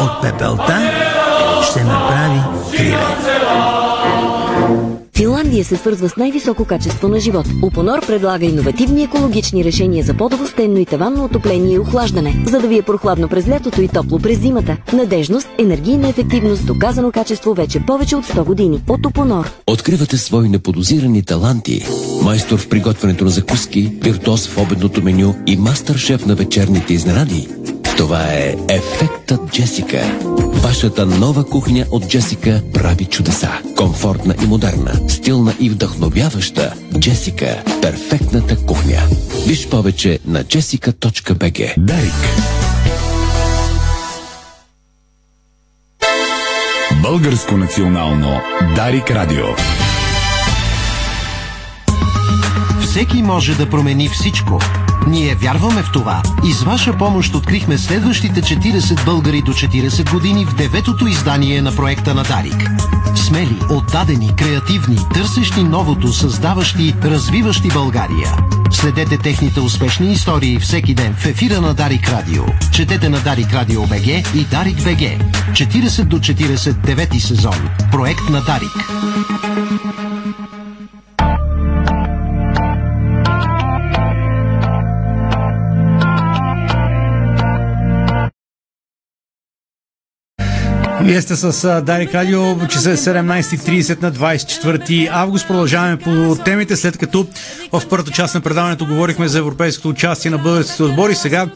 [0.00, 0.90] От пепелта
[1.70, 2.40] ще направи
[2.76, 3.06] криле.
[5.16, 7.46] Финландия се свързва с най-високо качество на живот.
[7.62, 12.68] Упонор предлага иновативни екологични решения за подово стенно и таванно отопление и охлаждане, за да
[12.68, 14.76] ви е прохладно през лятото и топло през зимата.
[14.92, 18.82] Надежност, енергийна ефективност, доказано качество вече повече от 100 години.
[18.88, 19.50] От Упонор.
[19.66, 21.86] Откривате свои неподозирани таланти.
[22.22, 27.48] Майстор в приготвянето на закуски, виртуоз в обедното меню и мастър-шеф на вечерните изненади.
[27.96, 30.18] Това е Ефектът Джесика.
[30.52, 33.50] Вашата нова кухня от Джесика прави чудеса.
[33.76, 36.74] Комфортна и модерна, стилна и вдъхновяваща.
[36.98, 38.98] Джесика– перфектната кухня.
[39.46, 41.74] Виж повече на jessica.bg.
[41.78, 42.12] Дарик.
[47.02, 48.40] Българско национално
[48.76, 49.44] Дарик Радио.
[52.80, 54.58] Всеки може да промени всичко.
[55.06, 60.44] Ние вярваме в това и с ваша помощ открихме следващите 40 българи до 40 години
[60.44, 62.70] в деветото издание на проекта на Дарик.
[63.14, 68.36] Смели, отдадени, креативни, търсещи новото, създаващи, развиващи България.
[68.70, 72.44] Следете техните успешни истории всеки ден в ефира на Дарик Радио.
[72.72, 75.02] Четете на Дарик Радио БГ и Дарик БГ.
[75.52, 77.68] 40 до 40 девети сезон.
[77.92, 78.88] Проект на Дарик.
[91.04, 95.46] Вие сте с Дарик Радио, часа е 17.30 на 24 август.
[95.46, 97.26] Продължаваме по темите, след като
[97.72, 101.14] в първата част на предаването говорихме за европейското участие на българските отбори.
[101.14, 101.46] Сега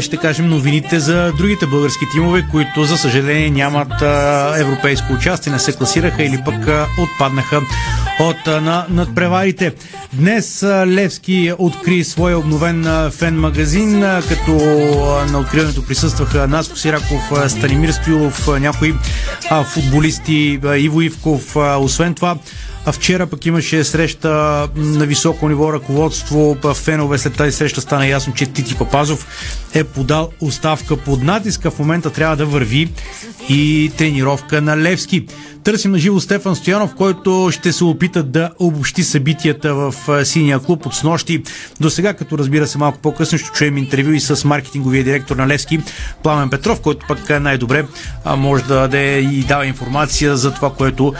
[0.00, 4.02] ще кажем новините за другите български тимове, които за съжаление нямат
[4.60, 7.60] европейско участие, не се класираха или пък отпаднаха
[8.20, 9.72] от на, надпреварите.
[10.12, 14.52] Днес Левски откри своя обновен фен магазин, като
[15.32, 18.48] на откриването присъстваха Наско Сираков, Станимир Стоилов,
[18.80, 18.94] някои
[19.64, 21.56] футболисти, Иво Ивков.
[21.56, 22.36] Освен това,
[22.86, 24.28] а вчера пък имаше среща
[24.76, 26.56] на високо ниво ръководство.
[26.74, 29.26] Фенове след тази среща стана ясно, че Тити Папазов
[29.74, 31.70] е подал оставка под натиска.
[31.70, 32.88] В момента трябва да върви
[33.48, 35.26] и тренировка на Левски.
[35.64, 40.86] Търсим на живо Стефан Стоянов, който ще се опита да обобщи събитията в синия клуб
[40.86, 41.42] от снощи.
[41.80, 45.48] До сега, като разбира се малко по-късно, ще чуем интервю и с маркетинговия директор на
[45.48, 45.80] Левски,
[46.22, 47.86] Пламен Петров, който пък най-добре
[48.36, 51.14] може да даде и дава информация за това, което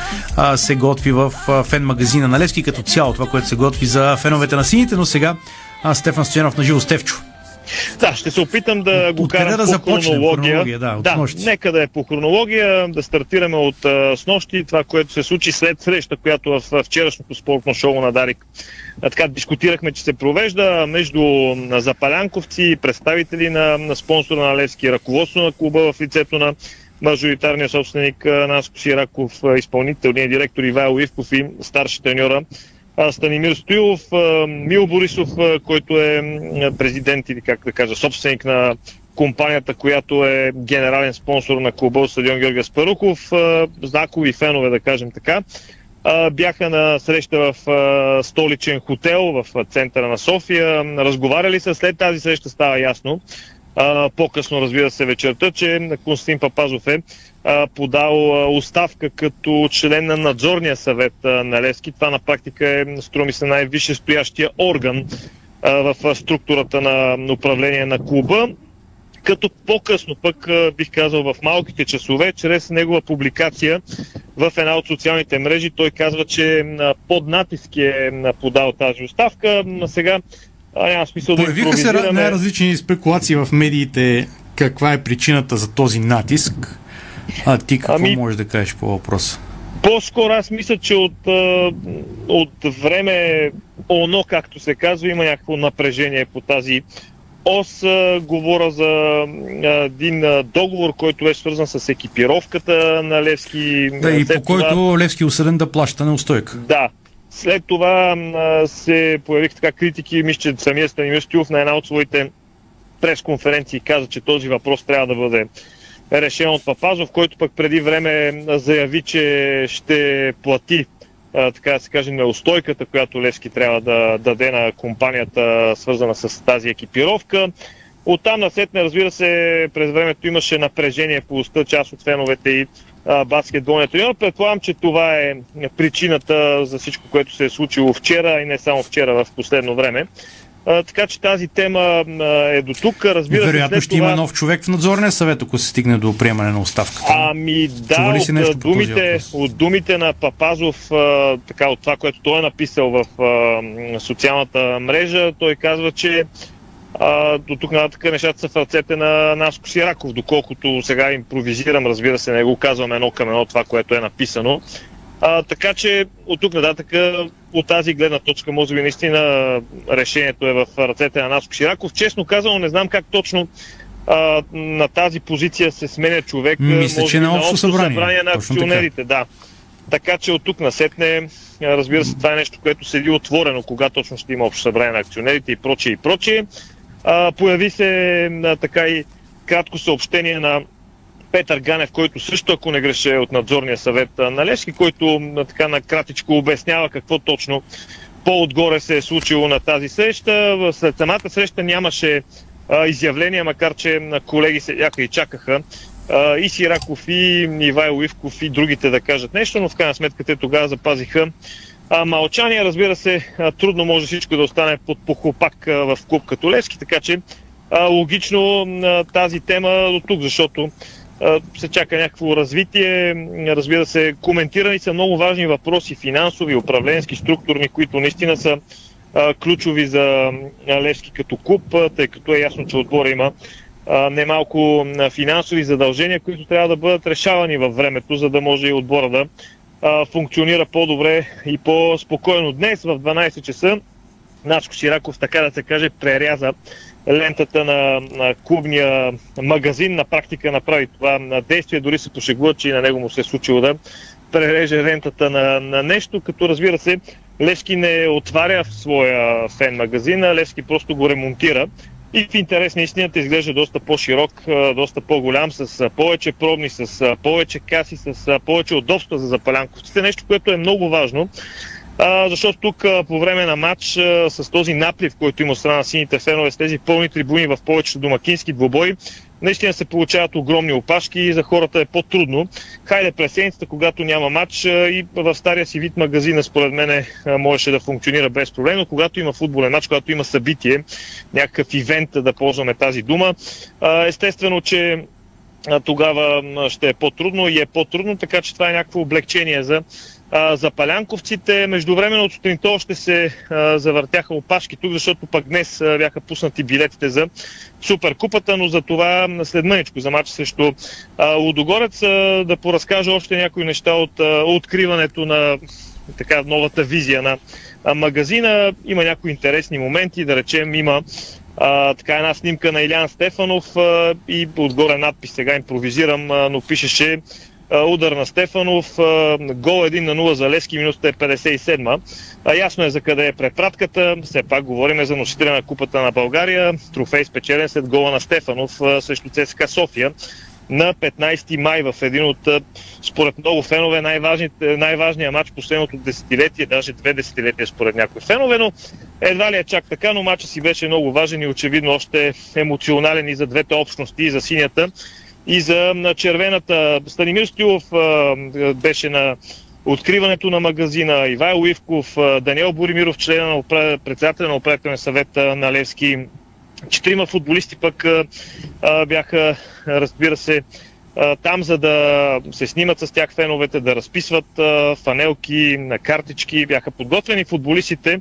[0.56, 1.32] се готви в
[1.64, 5.06] фен магазина на Левски, като цяло това, което се готви за феновете на сините, но
[5.06, 5.36] сега
[5.94, 6.80] Стефан Стоянов на живо.
[6.80, 7.14] Стефчо.
[7.98, 10.52] Да, ще се опитам да го карам да по хронология.
[10.52, 15.12] хронология да, да нека да е по хронология, да стартираме от а, снощи, това, което
[15.12, 18.46] се случи след среща, която в вчерашното спортно шоу на Дарик
[19.02, 21.22] а, така дискутирахме, че се провежда между
[21.70, 26.54] запалянковци, представители на, на спонсора на Левски, ръководство на клуба в лицето на
[27.02, 32.42] мажоритарния собственик Наско Сираков, изпълнителният директор Ивайло Ивков и старши треньора
[33.10, 34.00] Станимир Стоилов,
[34.48, 35.28] Мил Борисов,
[35.64, 36.22] който е
[36.78, 38.76] президент или как да кажа, собственик на
[39.14, 43.30] компанията, която е генерален спонсор на клуба от стадион Георгия Спаруков,
[43.82, 45.42] знакови фенове, да кажем така,
[46.32, 47.54] бяха на среща в
[48.24, 50.84] столичен хотел в центъра на София.
[50.84, 53.20] Разговаряли са след тази среща, става ясно.
[54.16, 57.02] По-късно, разбира се, вечерта, че Константин Папазов е
[57.74, 61.92] подал оставка като член на надзорния съвет на Левски.
[61.92, 65.04] Това на практика е, струми се, най-висше стоящия орган
[65.62, 68.48] в структурата на управление на клуба
[69.22, 73.82] като по-късно пък бих казал в малките часове, чрез негова публикация
[74.36, 76.76] в една от социалните мрежи, той казва, че
[77.08, 79.64] под натиск е подал тази оставка.
[79.86, 80.20] Сега
[80.76, 86.78] няма смисъл да Появиха се най-различни спекулации в медиите каква е причината за този натиск.
[87.46, 89.40] А ти какво ами, можеш да кажеш по въпроса?
[89.82, 91.26] По-скоро аз мисля, че от,
[92.28, 93.50] от време
[93.88, 96.82] оно, както се казва, има някакво напрежение по тази
[97.44, 97.82] ос.
[98.22, 99.24] Говоря за
[99.64, 103.90] един договор, който е свързан с екипировката на Левски.
[104.02, 104.98] Да, и по който това...
[104.98, 106.56] Левски е осъден да плаща неустойка.
[106.56, 106.88] Да.
[107.30, 108.16] След това
[108.66, 112.30] се появиха така критики, мисля, че самия Станимир Стюлов на една от своите
[113.00, 115.46] пресконференции каза, че този въпрос трябва да бъде
[116.12, 120.86] решен от Папазов, който пък преди време заяви, че ще плати
[121.32, 126.68] така да се каже, неустойката, която Левски трябва да даде на компанията, свързана с тази
[126.68, 127.48] екипировка.
[128.06, 129.26] Оттам насетне, разбира се,
[129.74, 132.66] през времето имаше напрежение по уста част от феновете и
[133.26, 134.14] баскетболния треньор.
[134.14, 135.34] Предполагам, че това е
[135.76, 140.06] причината за всичко, което се е случило вчера и не само вчера, в последно време.
[140.66, 142.04] А, така че тази тема
[142.52, 143.04] е до тук.
[143.04, 144.06] Разбира Вероятно се, ще това...
[144.06, 147.12] има нов човек в надзорния съвет, ако се стигне до приемане на оставката.
[147.30, 152.38] Ами да, от, нещо думите, от думите на Папазов, а, така от това, което той
[152.38, 156.24] е написал в а, социалната мрежа, той казва, че
[156.98, 162.18] а, до тук нататък нещата са в ръцете на Наско Сираков, доколкото сега импровизирам, разбира
[162.18, 164.60] се, не го казвам едно към едно това, което е написано.
[165.20, 166.86] А, така че от тук нататък
[167.52, 169.60] от тази гледна точка, може би наистина
[169.90, 171.92] решението е в ръцете на Наско Шираков.
[171.92, 173.48] Честно казано, не знам как точно
[174.06, 176.58] а, на тази позиция се сменя човек.
[176.60, 177.88] Мисля, може че би на общо събрание.
[177.88, 179.24] събрание на акционерите, да.
[179.90, 181.28] Така че от тук насетне,
[181.62, 184.98] разбира се, това е нещо, което седи отворено, кога точно ще има общо събрание на
[184.98, 186.44] акционерите и прочее и прочее.
[187.04, 189.04] А, появи се а, така и
[189.46, 190.62] кратко съобщение на
[191.32, 195.68] Петър Ганев, който също, ако не греше, е от надзорния съвет на Лешки, който така
[195.68, 197.62] накратичко обяснява какво точно
[198.24, 200.58] по-отгоре се е случило на тази среща.
[200.72, 202.22] След самата среща нямаше
[202.68, 205.62] а, изявления, макар че колеги се яка и чакаха
[206.10, 210.24] а, и Сираков, и Ивайло Ивков, и другите да кажат нещо, но в крайна сметка
[210.24, 211.28] те тогава запазиха
[211.90, 212.64] а, мълчание.
[212.64, 217.18] Разбира се, трудно може всичко да остане под похлопак в клуб като Левски, така че
[217.90, 218.66] логично
[219.12, 220.70] тази тема до тук, защото
[221.56, 223.14] се чака някакво развитие.
[223.46, 228.58] Разбира се, коментирани са много важни въпроси, финансови, управленски, структурни, които наистина са
[229.42, 230.30] ключови за
[230.68, 231.62] Левски като клуб,
[231.96, 233.32] тъй като е ясно, че отбора има
[234.10, 239.10] немалко финансови задължения, които трябва да бъдат решавани във времето, за да може и отбора
[239.10, 239.24] да
[240.12, 242.52] функционира по-добре и по-спокойно.
[242.52, 243.80] Днес в 12 часа
[244.44, 246.52] Начко Сираков, така да се каже, преряза
[247.08, 249.12] лентата на, на клубния
[249.42, 249.94] магазин.
[249.94, 251.80] На практика направи това на действие.
[251.80, 253.74] Дори се пошегува, че и на него му се е случило да
[254.32, 257.00] пререже лентата на, на нещо, като разбира се,
[257.40, 261.66] Левски не отваря в своя фен магазин, а Левски просто го ремонтира.
[262.12, 264.42] И в интерес на истината изглежда доста по-широк,
[264.74, 270.02] доста по-голям, с повече пробни, с повече каси, с повече удобства за запалянковците.
[270.02, 271.28] Нещо, което е много важно.
[272.02, 275.76] А, защото тук а, по време на матч а, с този наплив, който има страна
[275.76, 278.96] на сините фенове, с тези пълни трибуни в повечето домакински двобои,
[279.42, 282.48] наистина се получават огромни опашки и за хората е по-трудно.
[282.84, 287.70] Хайде през седмицата, когато няма матч и в стария си вид магазина, според мен, можеше
[287.70, 290.84] да функционира без проблем, но когато има футболен матч, когато има събитие,
[291.34, 293.34] някакъв ивент, да ползваме тази дума,
[294.06, 295.04] естествено, че
[295.84, 299.82] тогава ще е по-трудно и е по-трудно, така че това е някакво облегчение за,
[300.30, 301.66] а, за палянковците.
[301.66, 306.62] Междувременно от сутринта още се а, завъртяха опашки тук, защото пък днес а, бяха пуснати
[306.62, 307.28] билетите за
[307.82, 310.72] Суперкупата, но за това след мъничко за матч срещу
[311.18, 315.58] а, Лудогорец а, да поразкажа още някои неща от а, откриването на
[316.18, 317.38] така новата визия на
[317.84, 318.72] а, магазина.
[318.84, 321.02] Има някои интересни моменти, да речем има
[321.56, 326.60] а, така една снимка на Илян Стефанов а, и отгоре надпис, сега импровизирам, а, но
[326.60, 327.20] пишеше
[327.70, 328.94] удар на Стефанов,
[329.54, 332.00] гол 1 на 0 за Лески, минута е 57.
[332.44, 336.12] А, ясно е за къде е препратката, все пак говорим за носителя на Купата на
[336.12, 340.12] България, трофей спечелен след гола на Стефанов срещу ЦСКА София.
[340.70, 342.48] На 15 май в един от,
[343.02, 344.00] според много фенове,
[344.60, 348.72] най-важният матч последното десетилетие, даже две десетилетия според някои фенове, но
[349.20, 353.28] едва ли е чак така, но матчът си беше много важен и очевидно още емоционален
[353.28, 354.88] и за двете общности, и за синята,
[355.46, 357.00] и за на червената.
[357.06, 358.36] Станимир Стилов а,
[358.74, 359.36] беше на
[359.84, 365.72] откриването на магазина, Ивайло Ивков, Даниел Боримиров, член на упра- председателя на управителния съвет на
[365.72, 366.18] Левски,
[366.88, 368.06] четирима футболисти пък
[369.06, 370.62] бяха, разбира се,
[371.42, 374.46] там за да се снимат с тях феновете, да разписват
[374.96, 376.66] фанелки, на картички.
[376.66, 378.20] Бяха подготвени футболистите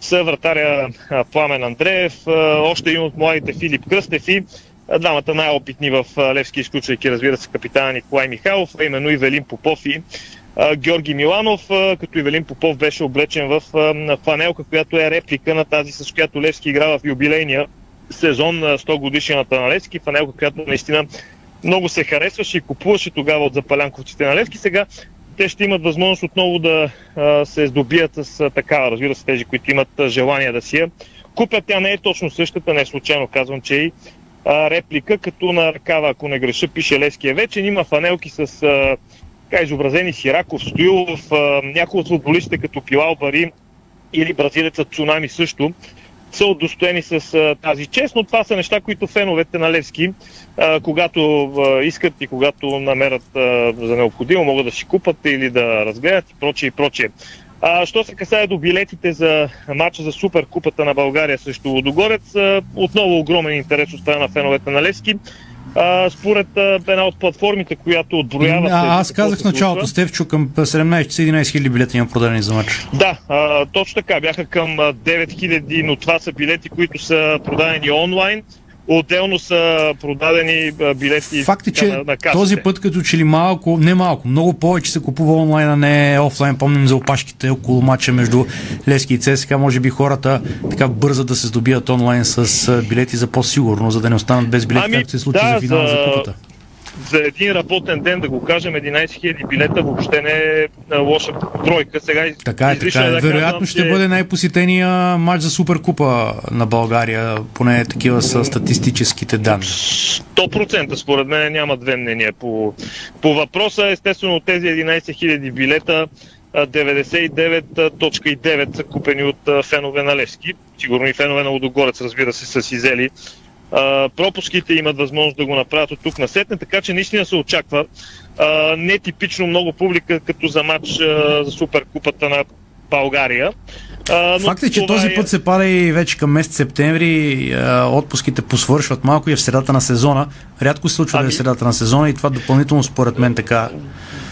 [0.00, 0.88] са вратаря
[1.32, 2.14] Пламен Андреев,
[2.58, 4.42] още един от младите Филип Кръстев и
[4.98, 10.02] двамата най-опитни в Левски, изключвайки разбира се капитана Николай Михайлов, а именно Ивелин Попов и
[10.76, 11.66] Георги Миланов,
[12.00, 13.62] като Ивелин Попов беше облечен в
[14.24, 17.66] фанелка, която е реплика на тази, с която Левски игра в юбилейния
[18.10, 21.06] сезон на 100 годишната на Левски, фанелка, която наистина
[21.64, 24.58] много се харесваше и купуваше тогава от запалянковците на Левски.
[24.58, 24.86] Сега
[25.36, 26.90] те ще имат възможност отново да
[27.44, 30.90] се здобият с такава, разбира се, тези, които имат желание да си я
[31.34, 31.64] купят.
[31.66, 33.92] Тя не е точно същата, не е случайно казвам, че и
[34.44, 37.60] а, реплика, като на ръкава, ако не греша, пише Левския вече.
[37.60, 38.96] Има фанелки с а,
[39.50, 41.30] така, изобразени Сираков, Стоилов,
[41.64, 43.52] някои от футболистите като Пилал Бари
[44.12, 45.72] или бразилецът Цунами също
[46.32, 50.12] са удостоени с а, тази чест, но това са неща, които феновете на Левски,
[50.56, 55.50] а, когато а, искат и когато намерят а, за необходимо, могат да си купат или
[55.50, 57.08] да разгледат и прочее и прочее.
[57.62, 62.62] А, що се касае до билетите за матча за Суперкупата на България срещу Лодогорец, а,
[62.76, 65.14] отново огромен интерес от страна на феновете на Левски.
[65.74, 68.68] А, според а, една от платформите, която отброява...
[68.72, 69.86] А, аз казах в началото.
[69.86, 72.86] Стевчо, към 17 часа 11 хиляди билета има продадени за матч.
[72.94, 74.20] Да, а, точно така.
[74.20, 78.42] Бяха към а, 9000, но това са билети, които са продадени онлайн.
[78.90, 82.32] Отделно са продадени билети Факт е, че на, на касите.
[82.32, 86.18] този път като че ли малко, не малко, много повече се купува онлайн, а не
[86.20, 86.56] офлайн.
[86.56, 88.44] Помним за опашките около матча между
[88.88, 89.58] Лески и ЦСКА.
[89.58, 92.42] Може би хората така бързат да се здобият онлайн с
[92.82, 95.60] билети за по-сигурно, за да не останат без билети, Ами, както се случи да, за
[95.60, 96.34] финала за- за купата.
[97.00, 101.32] За един работен ден, да го кажем, 11 000 билета въобще не е лоша
[101.64, 102.00] бройка.
[102.00, 103.10] Сега Така е, така е.
[103.10, 104.88] да Вероятно казвам, ще че- бъде най-посетения
[105.18, 107.36] матч за Суперкупа на България.
[107.54, 109.64] Поне такива са статистическите данни.
[109.64, 112.74] 100% според мен няма две мнения по,
[113.20, 113.86] по въпроса.
[113.86, 116.06] Естествено от тези 11 000 билета
[116.54, 120.52] а, 99.9 са купени от фенове на Левски.
[120.78, 123.10] Сигурно и фенове на Лудогорец, разбира се, са си взели.
[123.72, 127.36] А, пропуските имат възможност да го направят от тук на сетне, така че наистина се
[127.36, 127.86] очаква
[128.38, 132.44] а, нетипично много публика като за матч а, за Суперкупата на
[132.90, 133.52] България.
[134.10, 137.52] А, Факт е, че този път се пада и вече към месец септември.
[137.52, 140.28] а, Отпуските посвършват малко и е в средата на сезона.
[140.62, 143.68] Рядко се случва да е в средата на сезона и това допълнително според мен така.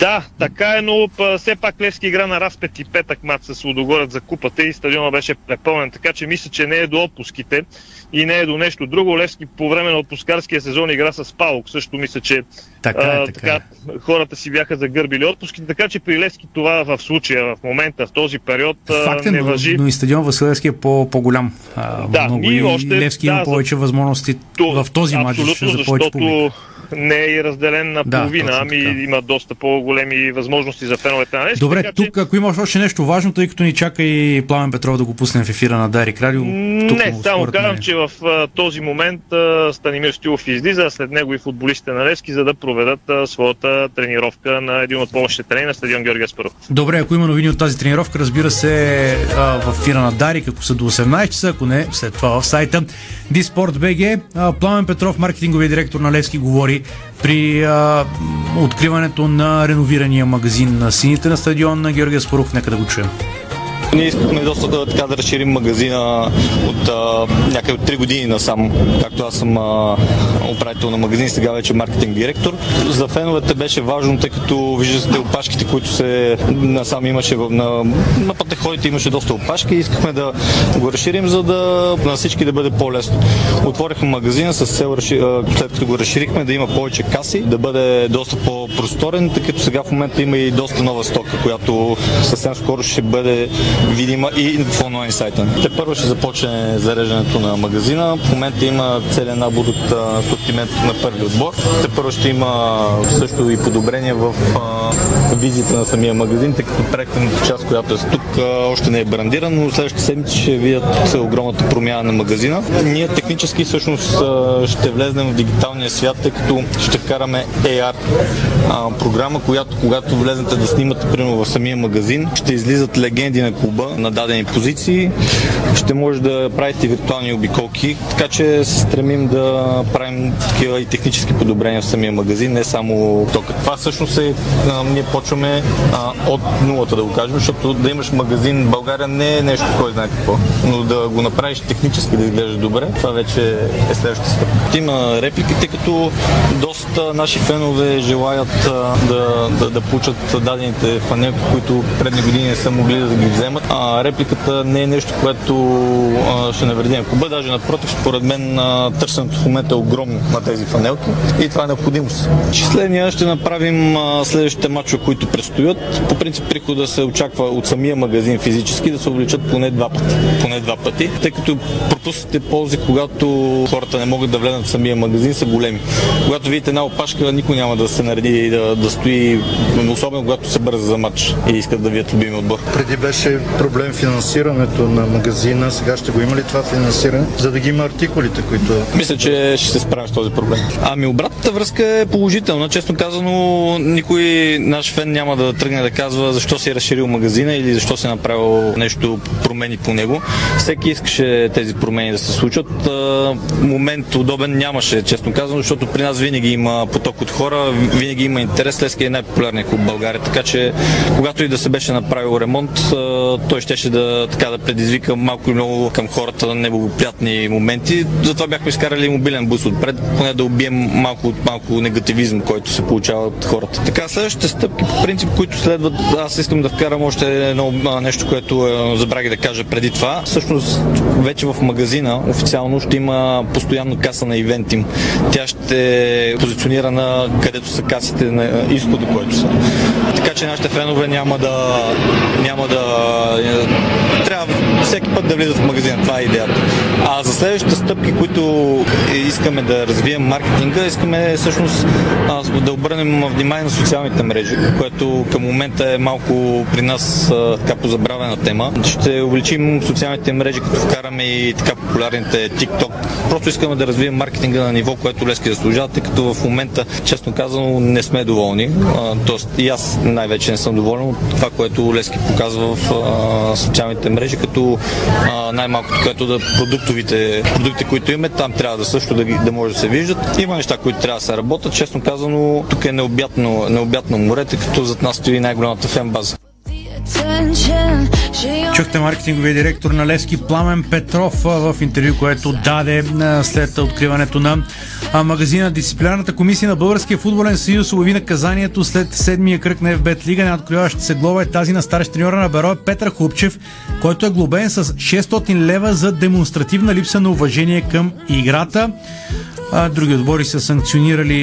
[0.00, 1.08] Да, така е, но
[1.38, 5.10] все пак Левски игра на разпет и петък мат с Лудогорец за купата и стадиона
[5.10, 7.64] беше препълнен, така че мисля, че не е до отпуските
[8.12, 9.18] и не е до нещо друго.
[9.18, 12.42] Левски по време на отпускарския сезон игра с Паук, също мисля, че
[12.82, 13.60] Така е, а, така
[14.00, 18.12] хората си бяха загърбили отпуските, така че при Левски това в случая, в момента, в
[18.12, 19.76] този период а, Факт е, не но, въжи.
[19.76, 21.52] но и стадион Василевски е по, по-голям.
[21.76, 25.44] А, Да, много и още- Левски да, има за- повече възможности в този матч за
[25.44, 26.08] повече публика.
[26.08, 26.50] защото
[26.92, 31.44] не е разделен на Да, половина, точно ами има доста по-големи възможности за феновете на
[31.44, 31.60] Левски.
[31.60, 34.70] Добре, така че- тук ако имаш още нещо важно, тъй като ни чака и Пламен
[34.70, 36.40] Петров да го пуснем в ефира на Дарик Радио.
[36.88, 40.90] тук Не, само според казвам, че в а, този момент а, Станимир Стилов излиза, а
[40.90, 45.12] след него и футболистите на Левски, за да проведат а, своята тренировка на един от
[45.12, 46.52] помощните трени на стадион Георгия Аспаров.
[46.70, 50.64] Добре, ако има новини от тази тренировка, разбира се, а, в ефира на Дарик, ако
[50.64, 52.84] са до 18 часа, ако не, след това в сайта.
[54.34, 56.82] А, Пламен Петров, маркетинговия директор на Левски, говори
[57.22, 58.04] при а,
[58.58, 62.52] откриването на реновирания магазин на сините на стадион на Георгия Споров.
[62.52, 63.08] Нека да го чуем.
[63.94, 66.30] Ние искахме доста така да разширим магазина
[66.68, 68.72] от а, някъде от 3 години насам,
[69.02, 69.96] както аз съм а,
[70.52, 72.54] управител на магазин, сега вече маркетинг директор.
[72.88, 77.84] За феновете беше важно, тъй като виждате опашките, които се насам имаше на,
[78.18, 80.32] на пътеходите имаше доста опашки и искахме да
[80.78, 83.20] го разширим, за да на всички да бъде по-лесно.
[83.66, 88.36] Отворихме магазина с цел, след като го разширихме, да има повече каси, да бъде доста
[88.36, 93.02] по-просторен, тъй като сега в момента има и доста нова стока, която съвсем скоро ще
[93.02, 93.48] бъде
[93.86, 95.46] видима и в онлайн сайта.
[95.62, 98.16] Те първо ще започне зареждането на магазина.
[98.16, 101.52] В момента има целен набор от асортимент на първи отбор.
[101.82, 102.78] Те първо ще има
[103.18, 104.90] също и подобрение в а,
[105.34, 108.22] визията на самия магазин, тъй като проектната част, която е тук,
[108.72, 112.62] още не е брандиран, но следващите седмици ще видят огромната промяна на магазина.
[112.84, 114.22] Ние технически всъщност
[114.66, 117.94] ще влезнем в дигиталния свят, тъй като ще вкараме AR
[118.98, 123.94] програма, която когато влезнете да снимате примерно в самия магазин, ще излизат легенди на клуба
[123.98, 125.10] на дадени позиции,
[125.74, 131.32] ще може да правите виртуални обиколки, така че се стремим да правим такива и технически
[131.32, 133.52] подобрения в самия магазин, не само тока.
[133.52, 134.34] Това всъщност е,
[134.70, 135.62] а, ние почваме
[135.92, 139.66] а, от нулата да го кажем, защото да имаш магазин в България не е нещо,
[139.80, 143.58] кой знае какво, но да го направиш технически да изглежда добре, това вече
[143.90, 144.78] е следващата стъпка.
[144.78, 146.10] Има реплики, тъй като
[146.60, 152.56] доста наши фенове желаят а, да, да, да получат дадените фанелки, които предни години не
[152.56, 153.57] са могли да ги вземат.
[153.70, 155.54] А, репликата не е нещо, което
[156.28, 160.20] а, ще навреди на клуба, даже напротив, според мен а, търсенето в момента е огромно
[160.32, 162.28] на тези фанелки и това е необходимост.
[162.52, 166.02] Числения ще направим а, следващите мачове, които предстоят.
[166.08, 170.14] По принцип прихода се очаква от самия магазин физически да се увеличат поне два пъти.
[170.42, 171.56] Поне два пъти, тъй като
[171.90, 173.26] пропуснатите ползи, когато
[173.70, 175.80] хората не могат да влезнат в самия магазин, са големи.
[176.24, 179.40] Когато видите една опашка, никой няма да се нареди и да, да стои,
[179.90, 182.58] особено когато се бърза за матч и искат да видят любими отбор.
[182.74, 187.60] Преди беше проблем финансирането на магазина, сега ще го има ли това финансиране, за да
[187.60, 188.72] ги има артикулите, които...
[188.96, 190.60] Мисля, че ще се справим с този проблем.
[190.82, 192.68] Ами обратната връзка е положителна.
[192.68, 197.54] Честно казано, никой наш фен няма да тръгне да казва защо си е разширил магазина
[197.54, 200.22] или защо си е направил нещо промени по него.
[200.58, 202.66] Всеки искаше тези промени да се случат.
[203.60, 208.40] Момент удобен нямаше, честно казано, защото при нас винаги има поток от хора, винаги има
[208.40, 208.82] интерес.
[208.82, 210.72] Лески е най-популярният клуб в България, така че
[211.16, 212.70] когато и да се беше направил ремонт,
[213.48, 218.04] той щеше да, така, да предизвика малко или много към хората неблагоприятни моменти.
[218.22, 222.82] Затова бяхме изкарали мобилен бус отпред, поне да убием малко от малко негативизъм, който се
[222.82, 223.82] получава от хората.
[223.84, 228.68] Така, следващите стъпки, по принцип, които следват, аз искам да вкарам още едно нещо, което
[228.96, 230.22] забравих да кажа преди това.
[230.24, 230.80] Всъщност,
[231.18, 234.84] вече в магазина официално ще има постоянно каса на ивентим.
[235.32, 239.48] Тя ще позиционира на където са касите на изхода, който са.
[240.28, 241.84] Така че нашите фенове няма да,
[242.42, 242.82] няма да
[244.24, 246.02] трябва всеки път да влизат в магазина.
[246.02, 246.60] Това е идеята.
[247.06, 248.84] А за следващите стъпки, които
[249.26, 251.86] искаме да развием маркетинга, искаме всъщност
[252.64, 257.32] да обърнем внимание на социалните мрежи, което към момента е малко при нас
[257.66, 258.72] така позабравена тема.
[258.84, 262.90] Ще увеличим социалните мрежи, като вкараме и така популярните TikTok.
[263.30, 267.32] Просто искаме да развием маркетинга на ниво, което Лески заслужава, тъй като в момента, честно
[267.32, 268.70] казано, не сме доволни.
[269.26, 274.36] Тоест и аз най-вече не съм доволен от това, което Лески показва в социалните мрежи,
[274.36, 274.78] като
[275.52, 279.80] най-малкото, което да продуктовите, продукти, които имаме, там трябва да също да, да може да
[279.80, 280.38] се виждат.
[280.38, 281.72] Има неща, които трябва да се работят.
[281.72, 286.36] Честно казано, тук е необятно, необятно море, като зад нас стои най-голямата фен база.
[288.74, 293.04] Чухте маркетинговия директор на Левски Пламен Петров в интервю, което даде
[293.42, 294.58] след откриването на
[295.14, 295.70] магазина.
[295.70, 300.44] Дисциплинарната комисия на Българския футболен съюз обяви наказанието след седмия кръг на FBET Лига.
[300.44, 303.58] Неоткриваща се глоба е тази на старещ треньора на Бероя Петър Хупчев,
[304.02, 308.90] който е глобен с 600 лева за демонстративна липса на уважение към играта.
[309.72, 311.34] А, други отбори са санкционирали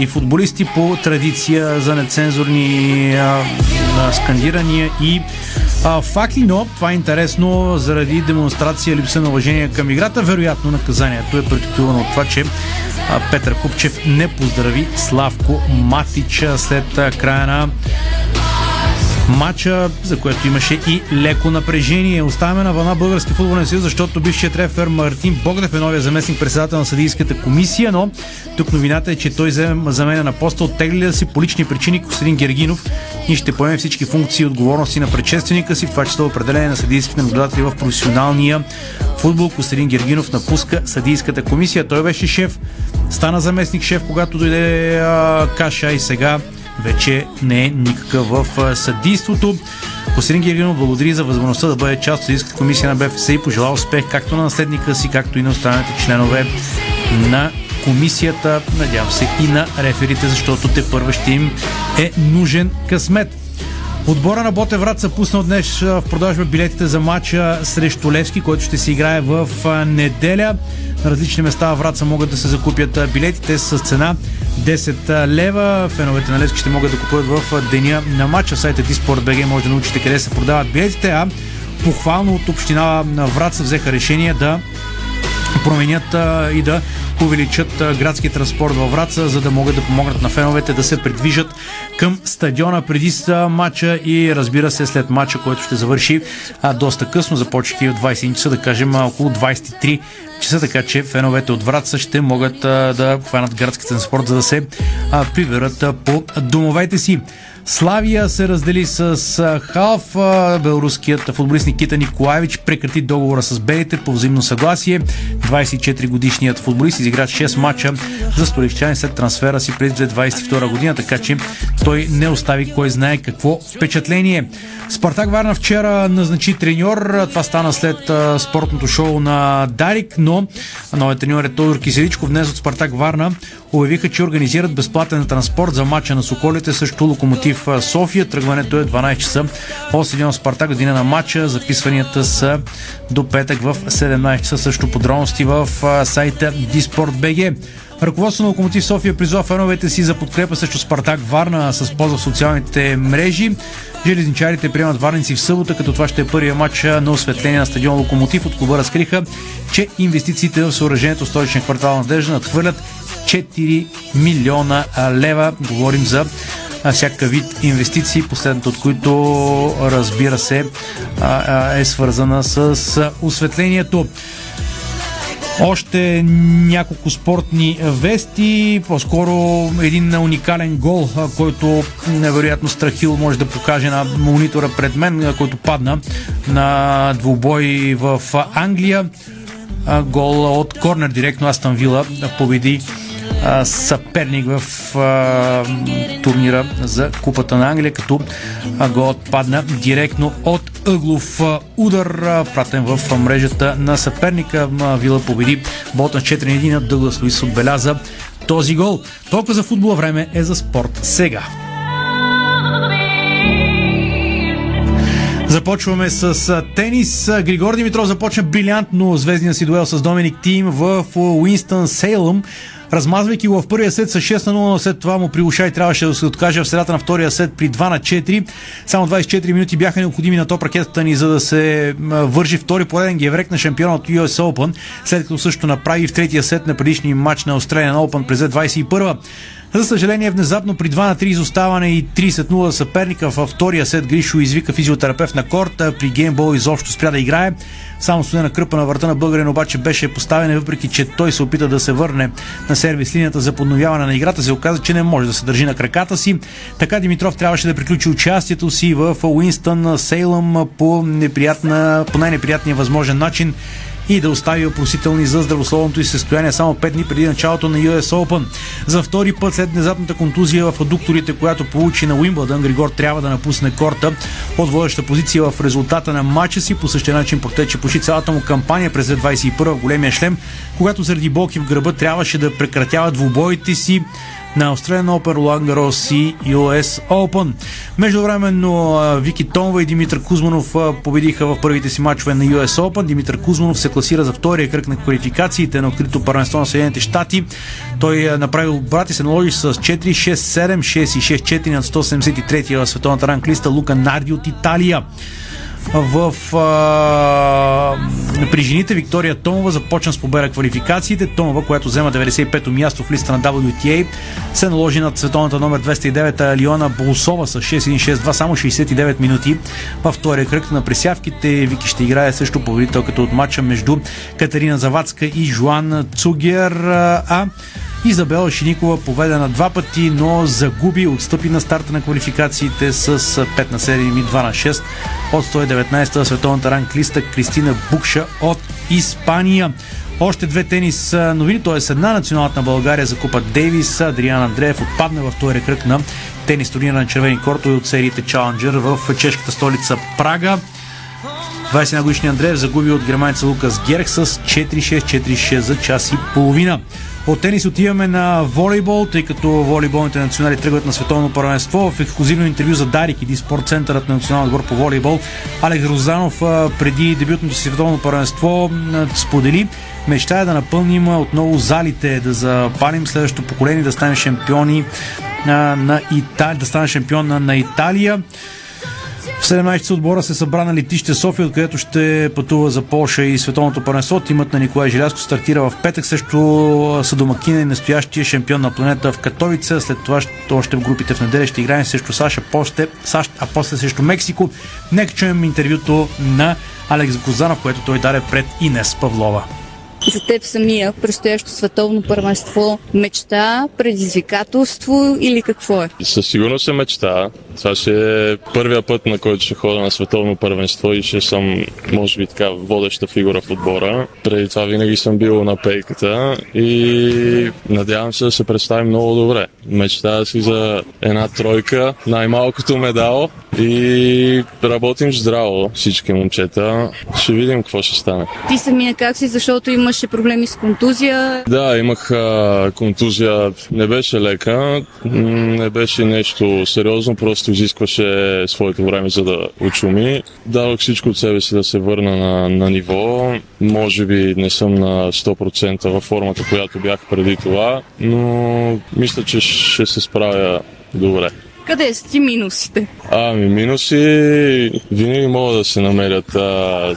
[0.00, 3.42] и футболисти по традиция за нецензурни а,
[4.12, 5.22] скандирания и
[5.84, 10.22] а, факти, но това е интересно заради демонстрация липса на уважение към играта.
[10.22, 12.44] Вероятно наказанието е продиктувано от това, че
[13.10, 17.68] а, Петър Купчев не поздрави Славко Матича след а, края на
[19.30, 22.22] матча, за което имаше и леко напрежение.
[22.22, 26.78] Оставяме на вълна Български футболен съюз, защото бившият рефер Мартин Богдев е новия заместник председател
[26.78, 28.10] на съдийската комисия, но
[28.56, 29.50] тук новината е, че той
[29.86, 32.84] заменя на поста оттегли да си по лични причини Костадин Гергинов
[33.28, 36.76] и ще поеме всички функции и отговорности на предшественика си, в това число определение на
[36.76, 38.64] съдийските наблюдатели в професионалния
[39.18, 39.50] футбол.
[39.50, 41.88] Костадин Гергинов напуска съдийската комисия.
[41.88, 42.58] Той беше шеф,
[43.10, 46.38] стана заместник шеф, когато дойде а, Каша и сега
[46.80, 49.56] вече не е никакъв в съдийството.
[50.14, 53.72] Костадин Гергинов благодари за възможността да бъде част от съдийската комисия на БФС и пожела
[53.72, 56.46] успех както на наследника си, както и на останалите членове
[57.28, 57.50] на
[57.84, 61.50] комисията, надявам се и на реферите, защото те първо ще им
[61.98, 63.39] е нужен късмет.
[64.10, 68.64] Отбора на Боте Врат са пуснал днес в продажба билетите за матча срещу Левски, който
[68.64, 69.48] ще се играе в
[69.86, 70.54] неделя.
[71.04, 74.16] На различни места в Враца могат да се закупят билетите с цена
[74.60, 75.88] 10 лева.
[75.88, 78.56] Феновете на Левски ще могат да купуват в деня на матча.
[78.56, 81.26] Сайта BG може да научите къде се продават билетите, а
[81.84, 84.60] похвално от община на Враца взеха решение да
[85.64, 86.16] променят
[86.54, 86.80] и да
[87.22, 87.68] увеличат
[87.98, 91.54] градски транспорт във Враца, за да могат да помогнат на феновете да се придвижат
[91.98, 93.12] към стадиона преди
[93.48, 96.20] матча и разбира се след матча, който ще завърши
[96.74, 100.00] доста късно, започвайки от 20 часа, да кажем около 23
[100.40, 104.66] часа, така че феновете от Враца ще могат да хванат градски транспорт, за да се
[105.34, 107.20] приберат по домовете си.
[107.64, 110.14] Славия се раздели с Халф.
[110.62, 115.00] Белоруският футболист Никита Николаевич прекрати договора с белите по взаимно съгласие.
[115.00, 117.92] 24 годишният футболист изигра 6 мача
[118.36, 121.36] за столиччани след трансфера си през 2022 година, така че
[121.84, 124.48] той не остави кой знае какво впечатление.
[124.88, 127.26] Спартак Варна вчера назначи треньор.
[127.30, 130.46] Това стана след спортното шоу на Дарик, но
[130.96, 132.28] новият треньор е Тодор Киселичков.
[132.28, 133.32] Днес от Спартак Варна
[133.72, 137.49] обявиха, че организират безплатен транспорт за матча на Соколите срещу Локомотив
[137.80, 138.28] София.
[138.28, 139.44] Тръгването е 12 часа
[139.92, 141.48] от стадион Спартак, година на матча.
[141.48, 142.60] Записванията са
[143.10, 144.58] до петък в 17 часа.
[144.58, 145.68] Също подробности в
[146.04, 147.56] сайта Disport.bg.
[148.02, 152.20] Ръководство на Локомотив София призова феновете си за подкрепа срещу Спартак Варна с полза в
[152.20, 153.50] социалните мрежи.
[154.06, 157.98] Железничарите приемат варници в събота, като това ще е първия матч на осветление на стадион
[157.98, 158.46] Локомотив.
[158.46, 159.22] От клуба разкриха,
[159.72, 162.82] че инвестициите в съоръжението в столичен квартал Надежда надхвърлят
[163.24, 165.52] 4 милиона лева.
[165.68, 166.26] Говорим за
[166.92, 169.10] всякакъв вид инвестиции, последната от които
[169.80, 170.64] разбира се
[171.76, 174.06] е свързана с осветлението.
[175.62, 176.22] Още
[176.66, 184.70] няколко спортни вести, по-скоро един уникален гол, който невероятно Страхил може да покаже на монитора
[184.76, 185.98] пред мен, който падна
[186.48, 188.22] на двубой в
[188.54, 189.08] Англия.
[190.02, 192.04] Гол от корнер директно Астан Вила
[192.38, 192.80] победи
[193.64, 195.64] съперник в а,
[196.22, 198.20] турнира за Купата на Англия, като
[198.78, 204.68] а, го отпадна директно от ъглов а, удар, а, пратен в мрежата на съперника.
[204.80, 205.62] А, Вила победи
[205.94, 207.96] Болтън 4-1, Дъглас Луис отбеляза
[208.46, 209.02] този гол.
[209.30, 211.42] Толкова за футбола време е за спорт сега.
[215.50, 217.30] Започваме с тенис.
[217.42, 222.42] Григор Димитров започна брилянтно звездния си дуел с Доминик Тим в Уинстън Сейлъм.
[222.92, 226.06] Размазвайки го в първия сет с 6 на 0, след това му прилуша и трябваше
[226.06, 228.48] да се откаже в средата на втория сет при 2 на 4.
[228.86, 233.18] Само 24 минути бяха необходими на топ ракетата ни, за да се вържи втори пореден
[233.18, 234.74] геврек на шампиона от US Open,
[235.04, 239.16] след като също направи в третия сет на предишния матч на Australian Open през 21
[239.74, 244.38] за съжаление, внезапно при 2 на 3 изоставане и 30-0 съперника във втория сет Гришо
[244.38, 245.94] извика физиотерапевт на корта.
[245.98, 247.52] При геймбол изобщо спря да играе.
[248.00, 251.68] Само студена кръпа на врата на българин обаче беше поставена, въпреки че той се опита
[251.68, 252.30] да се върне
[252.68, 255.64] на сервис линията за подновяване на играта, се оказа, че не може да се държи
[255.64, 256.38] на краката си.
[256.78, 263.18] Така Димитров трябваше да приключи участието си в Уинстън Сейлъм по, неприятна, по най-неприятния възможен
[263.18, 263.54] начин
[264.10, 268.00] и да остави въпросителни за здравословното и състояние само 5 дни преди началото на US
[268.00, 268.42] Open.
[268.86, 273.30] За втори път след внезапната контузия в адукторите, която получи на Уимбълдън, Григор трябва да
[273.30, 274.12] напусне корта
[274.58, 276.74] от водеща позиция в резултата на матча си.
[276.74, 280.36] По същия начин протече почти цялата му кампания през 2021 в големия шлем,
[280.78, 284.02] когато заради болки в гърба трябваше да прекратява двубоите си
[284.56, 287.52] на Australian Open, Roland Garros и US Open.
[287.98, 293.02] Междувременно Вики Тонва и Димитър Кузманов победиха в първите си матчове на US Open.
[293.02, 297.44] Димитър Кузманов се класира за втория кръг на квалификациите на открито първенство на Съединените щати.
[298.00, 303.94] Той направи обрат и се наложи с 4-6-7, 6-6-4 на 173 в световната ранглиста Лука
[303.94, 305.02] Нарди от Италия
[305.94, 307.96] в а,
[308.50, 311.26] при жените Виктория Томова започна с победа квалификациите.
[311.26, 314.06] Томова, която взема 95-то място в листа на WTA,
[314.54, 319.56] се наложи над световната номер 209 Алиона Болсова с 6-1-6-2, само 69 минути
[320.04, 321.48] във втория кръг на присявките.
[321.48, 323.98] Вики ще играе също победителката от матча между
[324.38, 326.72] Катерина Завадска и Жуан Цугер.
[326.72, 327.46] А
[328.04, 333.72] Изабела Шиникова поведе на два пъти, но загуби, отстъпи на старта на квалификациите с 5
[333.72, 334.82] на 7 и 2 на 6
[335.32, 338.58] от 119-та световната ранглиста Кристина Букша от
[338.90, 339.72] Испания.
[340.20, 341.92] Още две тенис новини, т.е.
[341.92, 344.00] една националната на България за Купа Дейвис.
[344.00, 346.00] Адриан Андреев отпадна във втория кръг на
[346.46, 350.58] тенис турнира на червени кортове от сериите Challenger в чешката столица Прага.
[351.72, 356.80] 21 годишният Андреев загуби от германеца Лукас Герх с 4-6-4-6 за час и половина.
[357.26, 361.90] От тенис отиваме на волейбол, тъй като волейболните национали тръгват на световно първенство.
[361.90, 365.20] В ексклюзивно интервю за Дарик и спорт центърът на националния отбор по волейбол,
[365.62, 366.38] Алекс Розанов
[366.78, 368.70] преди дебютното си световно първенство
[369.14, 369.68] сподели
[370.08, 374.84] мечта е да напълним отново залите, да запалим следващото поколение, да станем шампиони
[375.46, 378.22] на Италия, да стане шампион на Италия.
[379.40, 383.84] В 17 отбора се събра на летище София, откъдето ще пътува за Польша и световното
[383.84, 384.20] първенство.
[384.20, 389.12] Тимът на Николай Желязко стартира в петък, също са домакина и настоящия шампион на планета
[389.12, 389.80] в Катовица.
[389.80, 390.20] След това
[390.50, 394.50] още в групите в неделя ще играем срещу САЩ, после, САЩ, а после срещу Мексико.
[394.92, 396.56] Нека чуем интервюто на
[396.88, 399.44] Алекс Гозанов, което той даде пред Инес Павлова.
[400.08, 405.88] За теб самия предстоящо световно първенство мечта, предизвикателство или какво е?
[406.02, 407.30] Със сигурност е мечта.
[407.56, 407.92] Това ще
[408.32, 412.26] е първия път, на който ще ходя на световно първенство и ще съм, може би
[412.26, 414.06] така, водеща фигура в отбора.
[414.24, 419.46] Преди това винаги съм бил на пейката и надявам се да се представим много добре.
[419.66, 426.90] Мечтая си за една тройка, най-малкото медал и работим здраво всички момчета.
[427.22, 428.26] Ще видим какво ще стане.
[428.48, 431.44] Ти самия как си, защото имаше проблеми с контузия?
[431.48, 433.52] Да, имах а, контузия.
[433.70, 440.22] Не беше лека, не беше нещо сериозно, просто изискваше своето време за да очуми.
[440.46, 443.34] Дадох всичко от себе си да се върна на, на ниво.
[443.60, 449.40] Може би не съм на 100% във формата, която бях преди това, но мисля, че
[449.40, 450.60] ще се справя
[450.94, 451.30] добре.
[451.66, 452.86] Къде са ти минусите?
[453.10, 456.34] Ами, минуси винаги могат да се намерят.
[456.34, 456.96] А,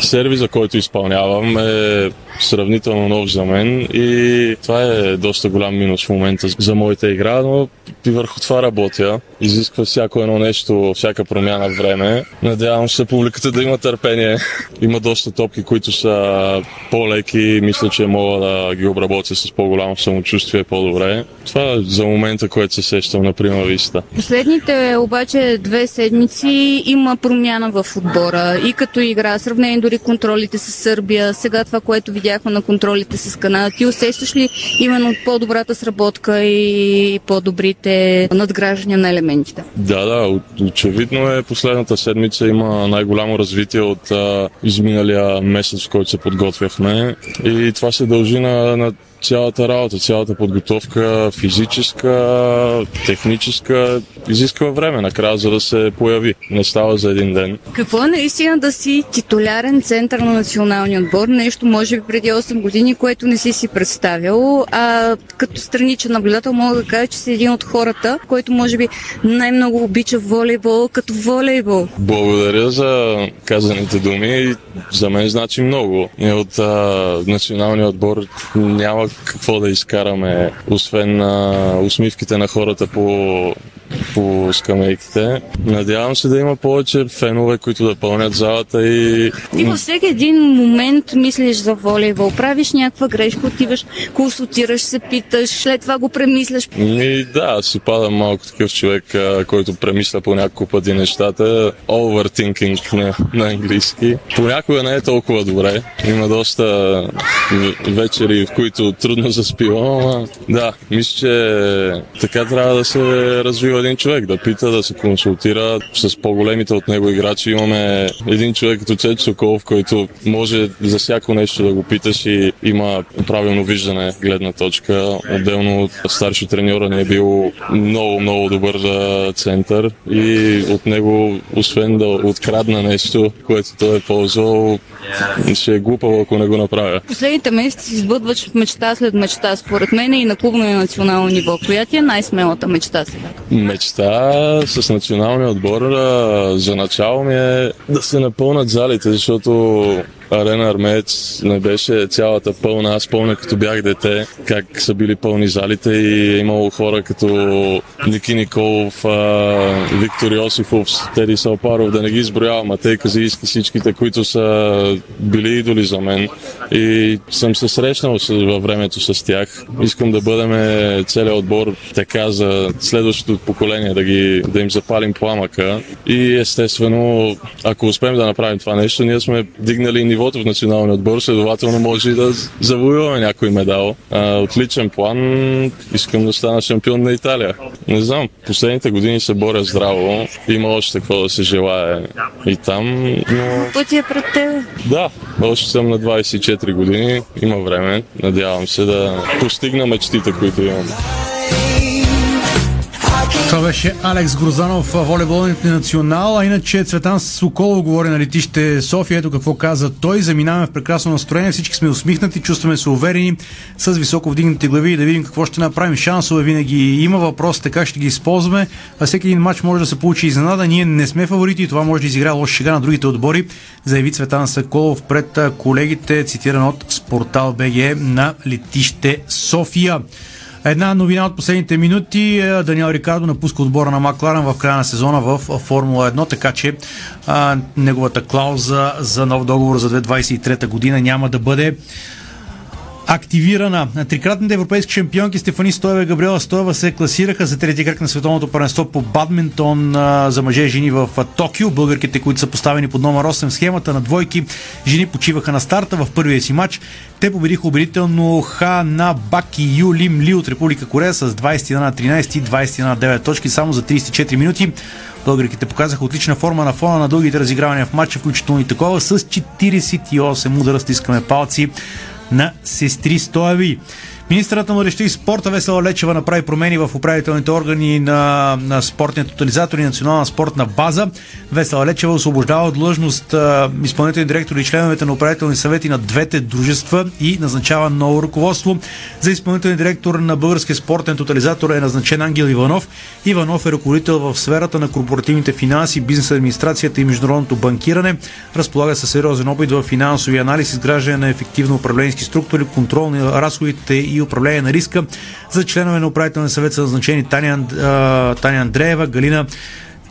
[0.00, 2.10] сервиза, който изпълнявам е
[2.40, 7.42] сравнително нов за мен и това е доста голям минус в момента за моята игра,
[7.42, 7.68] но
[8.06, 9.20] и върху това работя.
[9.40, 12.24] Изисква всяко едно нещо, всяка промяна време.
[12.42, 14.36] Надявам се публиката да има търпение.
[14.80, 17.60] Има доста топки, които са по-леки.
[17.62, 21.24] Мисля, че мога да ги обработя с по-голямо самочувствие по-добре.
[21.46, 24.02] Това е за момента, което се сещам на прима виста.
[24.16, 30.72] Последните обаче две седмици има промяна в отбора и като игра, сравнение дори контролите с
[30.72, 33.70] Сърбия, сега това, което видяхме на контролите с Канада.
[33.76, 34.48] Ти усещаш ли
[34.80, 39.64] именно по-добрата сработка и по-добрите надграждания на елементите?
[39.76, 46.10] Да, да, очевидно е последната седмица има най-голямо развитие от а, изминалия месец, в който
[46.10, 48.92] се подготвяхме и това се дължи на, на
[49.24, 56.34] цялата работа, цялата подготовка, физическа, техническа, изисква време накрая, за да се появи.
[56.50, 57.58] Не става за един ден.
[57.72, 61.28] Какво е наистина да си титулярен център на националния отбор?
[61.28, 64.64] Нещо, може би преди 8 години, което не си си представил.
[64.70, 68.88] А като страничен наблюдател мога да кажа, че си един от хората, който може би
[69.24, 71.88] най-много обича волейбол като волейбол.
[71.98, 74.54] Благодаря за казаните думи.
[74.92, 76.08] За мен значи много.
[76.18, 83.54] Ние от а, националния отбор няма какво да изкараме, освен а, усмивките на хората по
[84.14, 85.42] по скамейките.
[85.64, 89.32] Надявам се да има повече фенове, които да пълнят залата и...
[89.56, 93.84] Ти във всеки един момент мислиш за волейбол, правиш някаква грешка, отиваш,
[94.14, 96.68] консултираш се, питаш, след това го премисляш.
[96.76, 99.04] Ми, да, си падам малко такъв човек,
[99.46, 101.72] който премисля по няколко пъти нещата.
[101.88, 104.16] Overthinking на, на английски.
[104.36, 105.82] Понякога не е толкова добре.
[106.08, 106.64] Има доста
[107.88, 113.00] вечери, в които трудно заспивам, ама да, мисля, че така трябва да се
[113.44, 117.50] развива един човек, да пита, да се консултира с по-големите от него играчи.
[117.50, 122.52] Имаме един човек като Цец Соколов, който може за всяко нещо да го питаш и
[122.62, 125.18] има правилно виждане, гледна точка.
[125.34, 128.76] Отделно старши треньора не е бил много, много добър
[129.32, 134.78] център и от него, освен да открадна нещо, което той е ползвал,
[135.54, 137.00] ще е глупаво, ако не го направя.
[137.06, 141.58] Последните месеци избъдваш мечта след мечта, според мен и на клубно и национално ниво.
[141.66, 143.28] Коя ти е най-смелата мечта сега?
[143.50, 145.82] Мечта с националния отбор
[146.56, 152.94] за начало ми е да се напълнат залите, защото Арена Армеец не беше цялата пълна.
[152.94, 157.26] Аз помня като бях дете как са били пълни залите и е имало хора като
[158.06, 158.94] Ники Николов,
[159.92, 165.84] Виктор Йосифов, Теди Салпаров, да не ги изброявам, Матей Казийски, всичките, които са били идоли
[165.84, 166.28] за мен.
[166.74, 169.64] И съм се срещнал във времето с тях.
[169.82, 170.50] Искам да бъдем
[171.04, 175.80] целият отбор така за следващото поколение, да, ги, да им запалим пламъка.
[176.06, 181.20] И естествено, ако успеем да направим това нещо, ние сме дигнали нивото в националния отбор,
[181.20, 183.96] следователно може и да завоюваме някой медал.
[184.10, 185.18] А, отличен план,
[185.94, 187.54] искам да стана шампион на Италия.
[187.88, 192.06] Не знам, последните години се боря здраво, има още какво да се желая
[192.46, 193.66] и там, но...
[193.72, 194.64] Пътя е пред теб.
[194.90, 195.10] Да,
[195.42, 200.86] още съм на 24 години, има време, надявам се да постигна мечтите, които имам.
[203.54, 209.18] Това беше Алекс Грозанов, волейболният ни национал, а иначе Цветан Соколов говори на летище София.
[209.18, 210.22] Ето какво каза той.
[210.22, 213.36] Заминаваме в прекрасно настроение, всички сме усмихнати, чувстваме се уверени,
[213.78, 215.96] с високо вдигнати глави и да видим какво ще направим.
[215.96, 218.66] Шансове винаги има въпросите как ще ги използваме,
[219.00, 220.66] а всеки един матч може да се получи изненада.
[220.66, 223.46] Ние не сме фаворити и това може да изиграе лош шега на другите отбори,
[223.84, 230.00] заяви Цветан Соколов пред колегите, цитиран от Спортал БГ на летище София.
[230.64, 232.42] Една новина от последните минути.
[232.66, 236.76] Даниел Рикардо напуска отбора на Макларен в края на сезона в Формула 1, така че
[237.26, 241.76] а, неговата клауза за нов договор за 2023 година няма да бъде
[243.06, 243.88] активирана.
[244.08, 248.48] Трикратните европейски шампионки Стефани Стоева и Габриела Стоева се класираха за трети кръг на световното
[248.48, 249.92] първенство по бадминтон
[250.28, 251.70] за мъже и жени в Токио.
[251.70, 254.44] Българките, които са поставени под номер 8 в схемата на двойки,
[254.86, 256.80] жени почиваха на старта в първия си матч.
[257.20, 262.38] Те победиха убедително Хана Баки Ю Лим Ли от Република Корея с 21 на 13
[262.38, 264.72] и 21 на 9 точки само за 34 минути.
[265.24, 269.18] Българките показаха отлична форма на фона на дългите разигравания в матча, включително и такова с
[269.18, 271.70] 48 удара стискаме палци
[272.34, 273.78] на сестри Стоеви.
[274.30, 279.26] Министърът на младеща и спорта Весела Лечева направи промени в управителните органи на, на спортния
[279.26, 281.06] тотализатор и национална спортна база.
[281.52, 283.34] Весела Лечева освобождава от длъжност
[283.84, 288.78] изпълнителни директори и членовете на управителни съвети на двете дружества и назначава ново ръководство.
[289.20, 292.88] За изпълнителен директор на Българския спортен тотализатор е назначен Ангел Иванов.
[293.26, 298.16] Иванов е ръководител в сферата на корпоративните финанси, бизнес администрацията и международното банкиране.
[298.56, 303.94] Разполага със сериозен опит в финансови анализ, изграждане на ефективно управленски структури, контрол на разходите
[303.94, 305.04] и управление на риска.
[305.50, 307.58] За членове на управителния съвет са назначени Таня,
[308.42, 309.46] Таня Андреева, Галина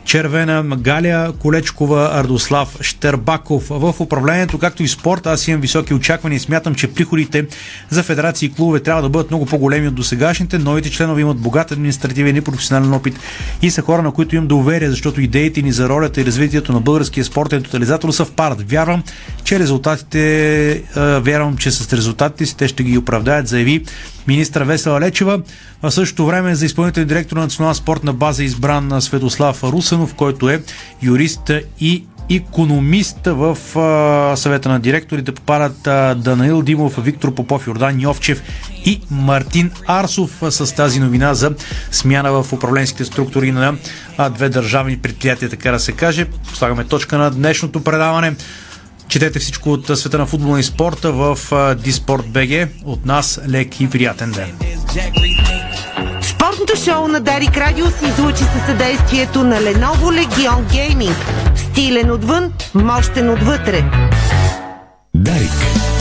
[0.06, 3.68] Червена, Галия Колечкова, Ардослав Штербаков.
[3.70, 7.46] В управлението, както и спорт, аз имам високи очаквания и смятам, че приходите
[7.90, 10.58] за федерации и клубове трябва да бъдат много по-големи от досегашните.
[10.58, 13.20] Новите членове имат богат административен и професионален опит
[13.62, 16.80] и са хора, на които имам доверие, защото идеите ни за ролята и развитието на
[16.82, 18.72] българския спортен тотализатор съвпадат.
[18.72, 19.04] Вярвам,
[19.44, 20.84] че резултатите,
[21.22, 23.86] вярвам, че с резултатите си те ще ги оправдаят, заяви
[24.28, 25.42] министра Весела Лечева.
[25.82, 30.16] В същото време за изпълнителен директор на Национална спортна база е избран на Светослав Русанов,
[30.16, 30.64] който е
[31.02, 38.02] юрист и економист в а, съвета на директорите попадат а, Данаил Димов, Виктор Попов, Йордан
[38.02, 38.42] Йовчев
[38.86, 41.56] и Мартин Арсов а, с тази новина за
[41.92, 43.76] смяна в управленските структури на
[44.18, 46.28] а, две държавни предприятия, така да се каже.
[46.54, 48.36] Слагаме точка на днешното предаване.
[49.08, 51.38] Четете всичко от света на футбола и спорта в
[51.76, 52.70] Диспорт БГ.
[52.86, 54.52] От нас лек и приятен ден.
[56.22, 61.16] Спортното шоу на Дарик Радио се излучи със съдействието на Lenovo Legion Gaming.
[61.56, 63.86] Стилен отвън, мощен отвътре.
[65.16, 65.93] Дарик.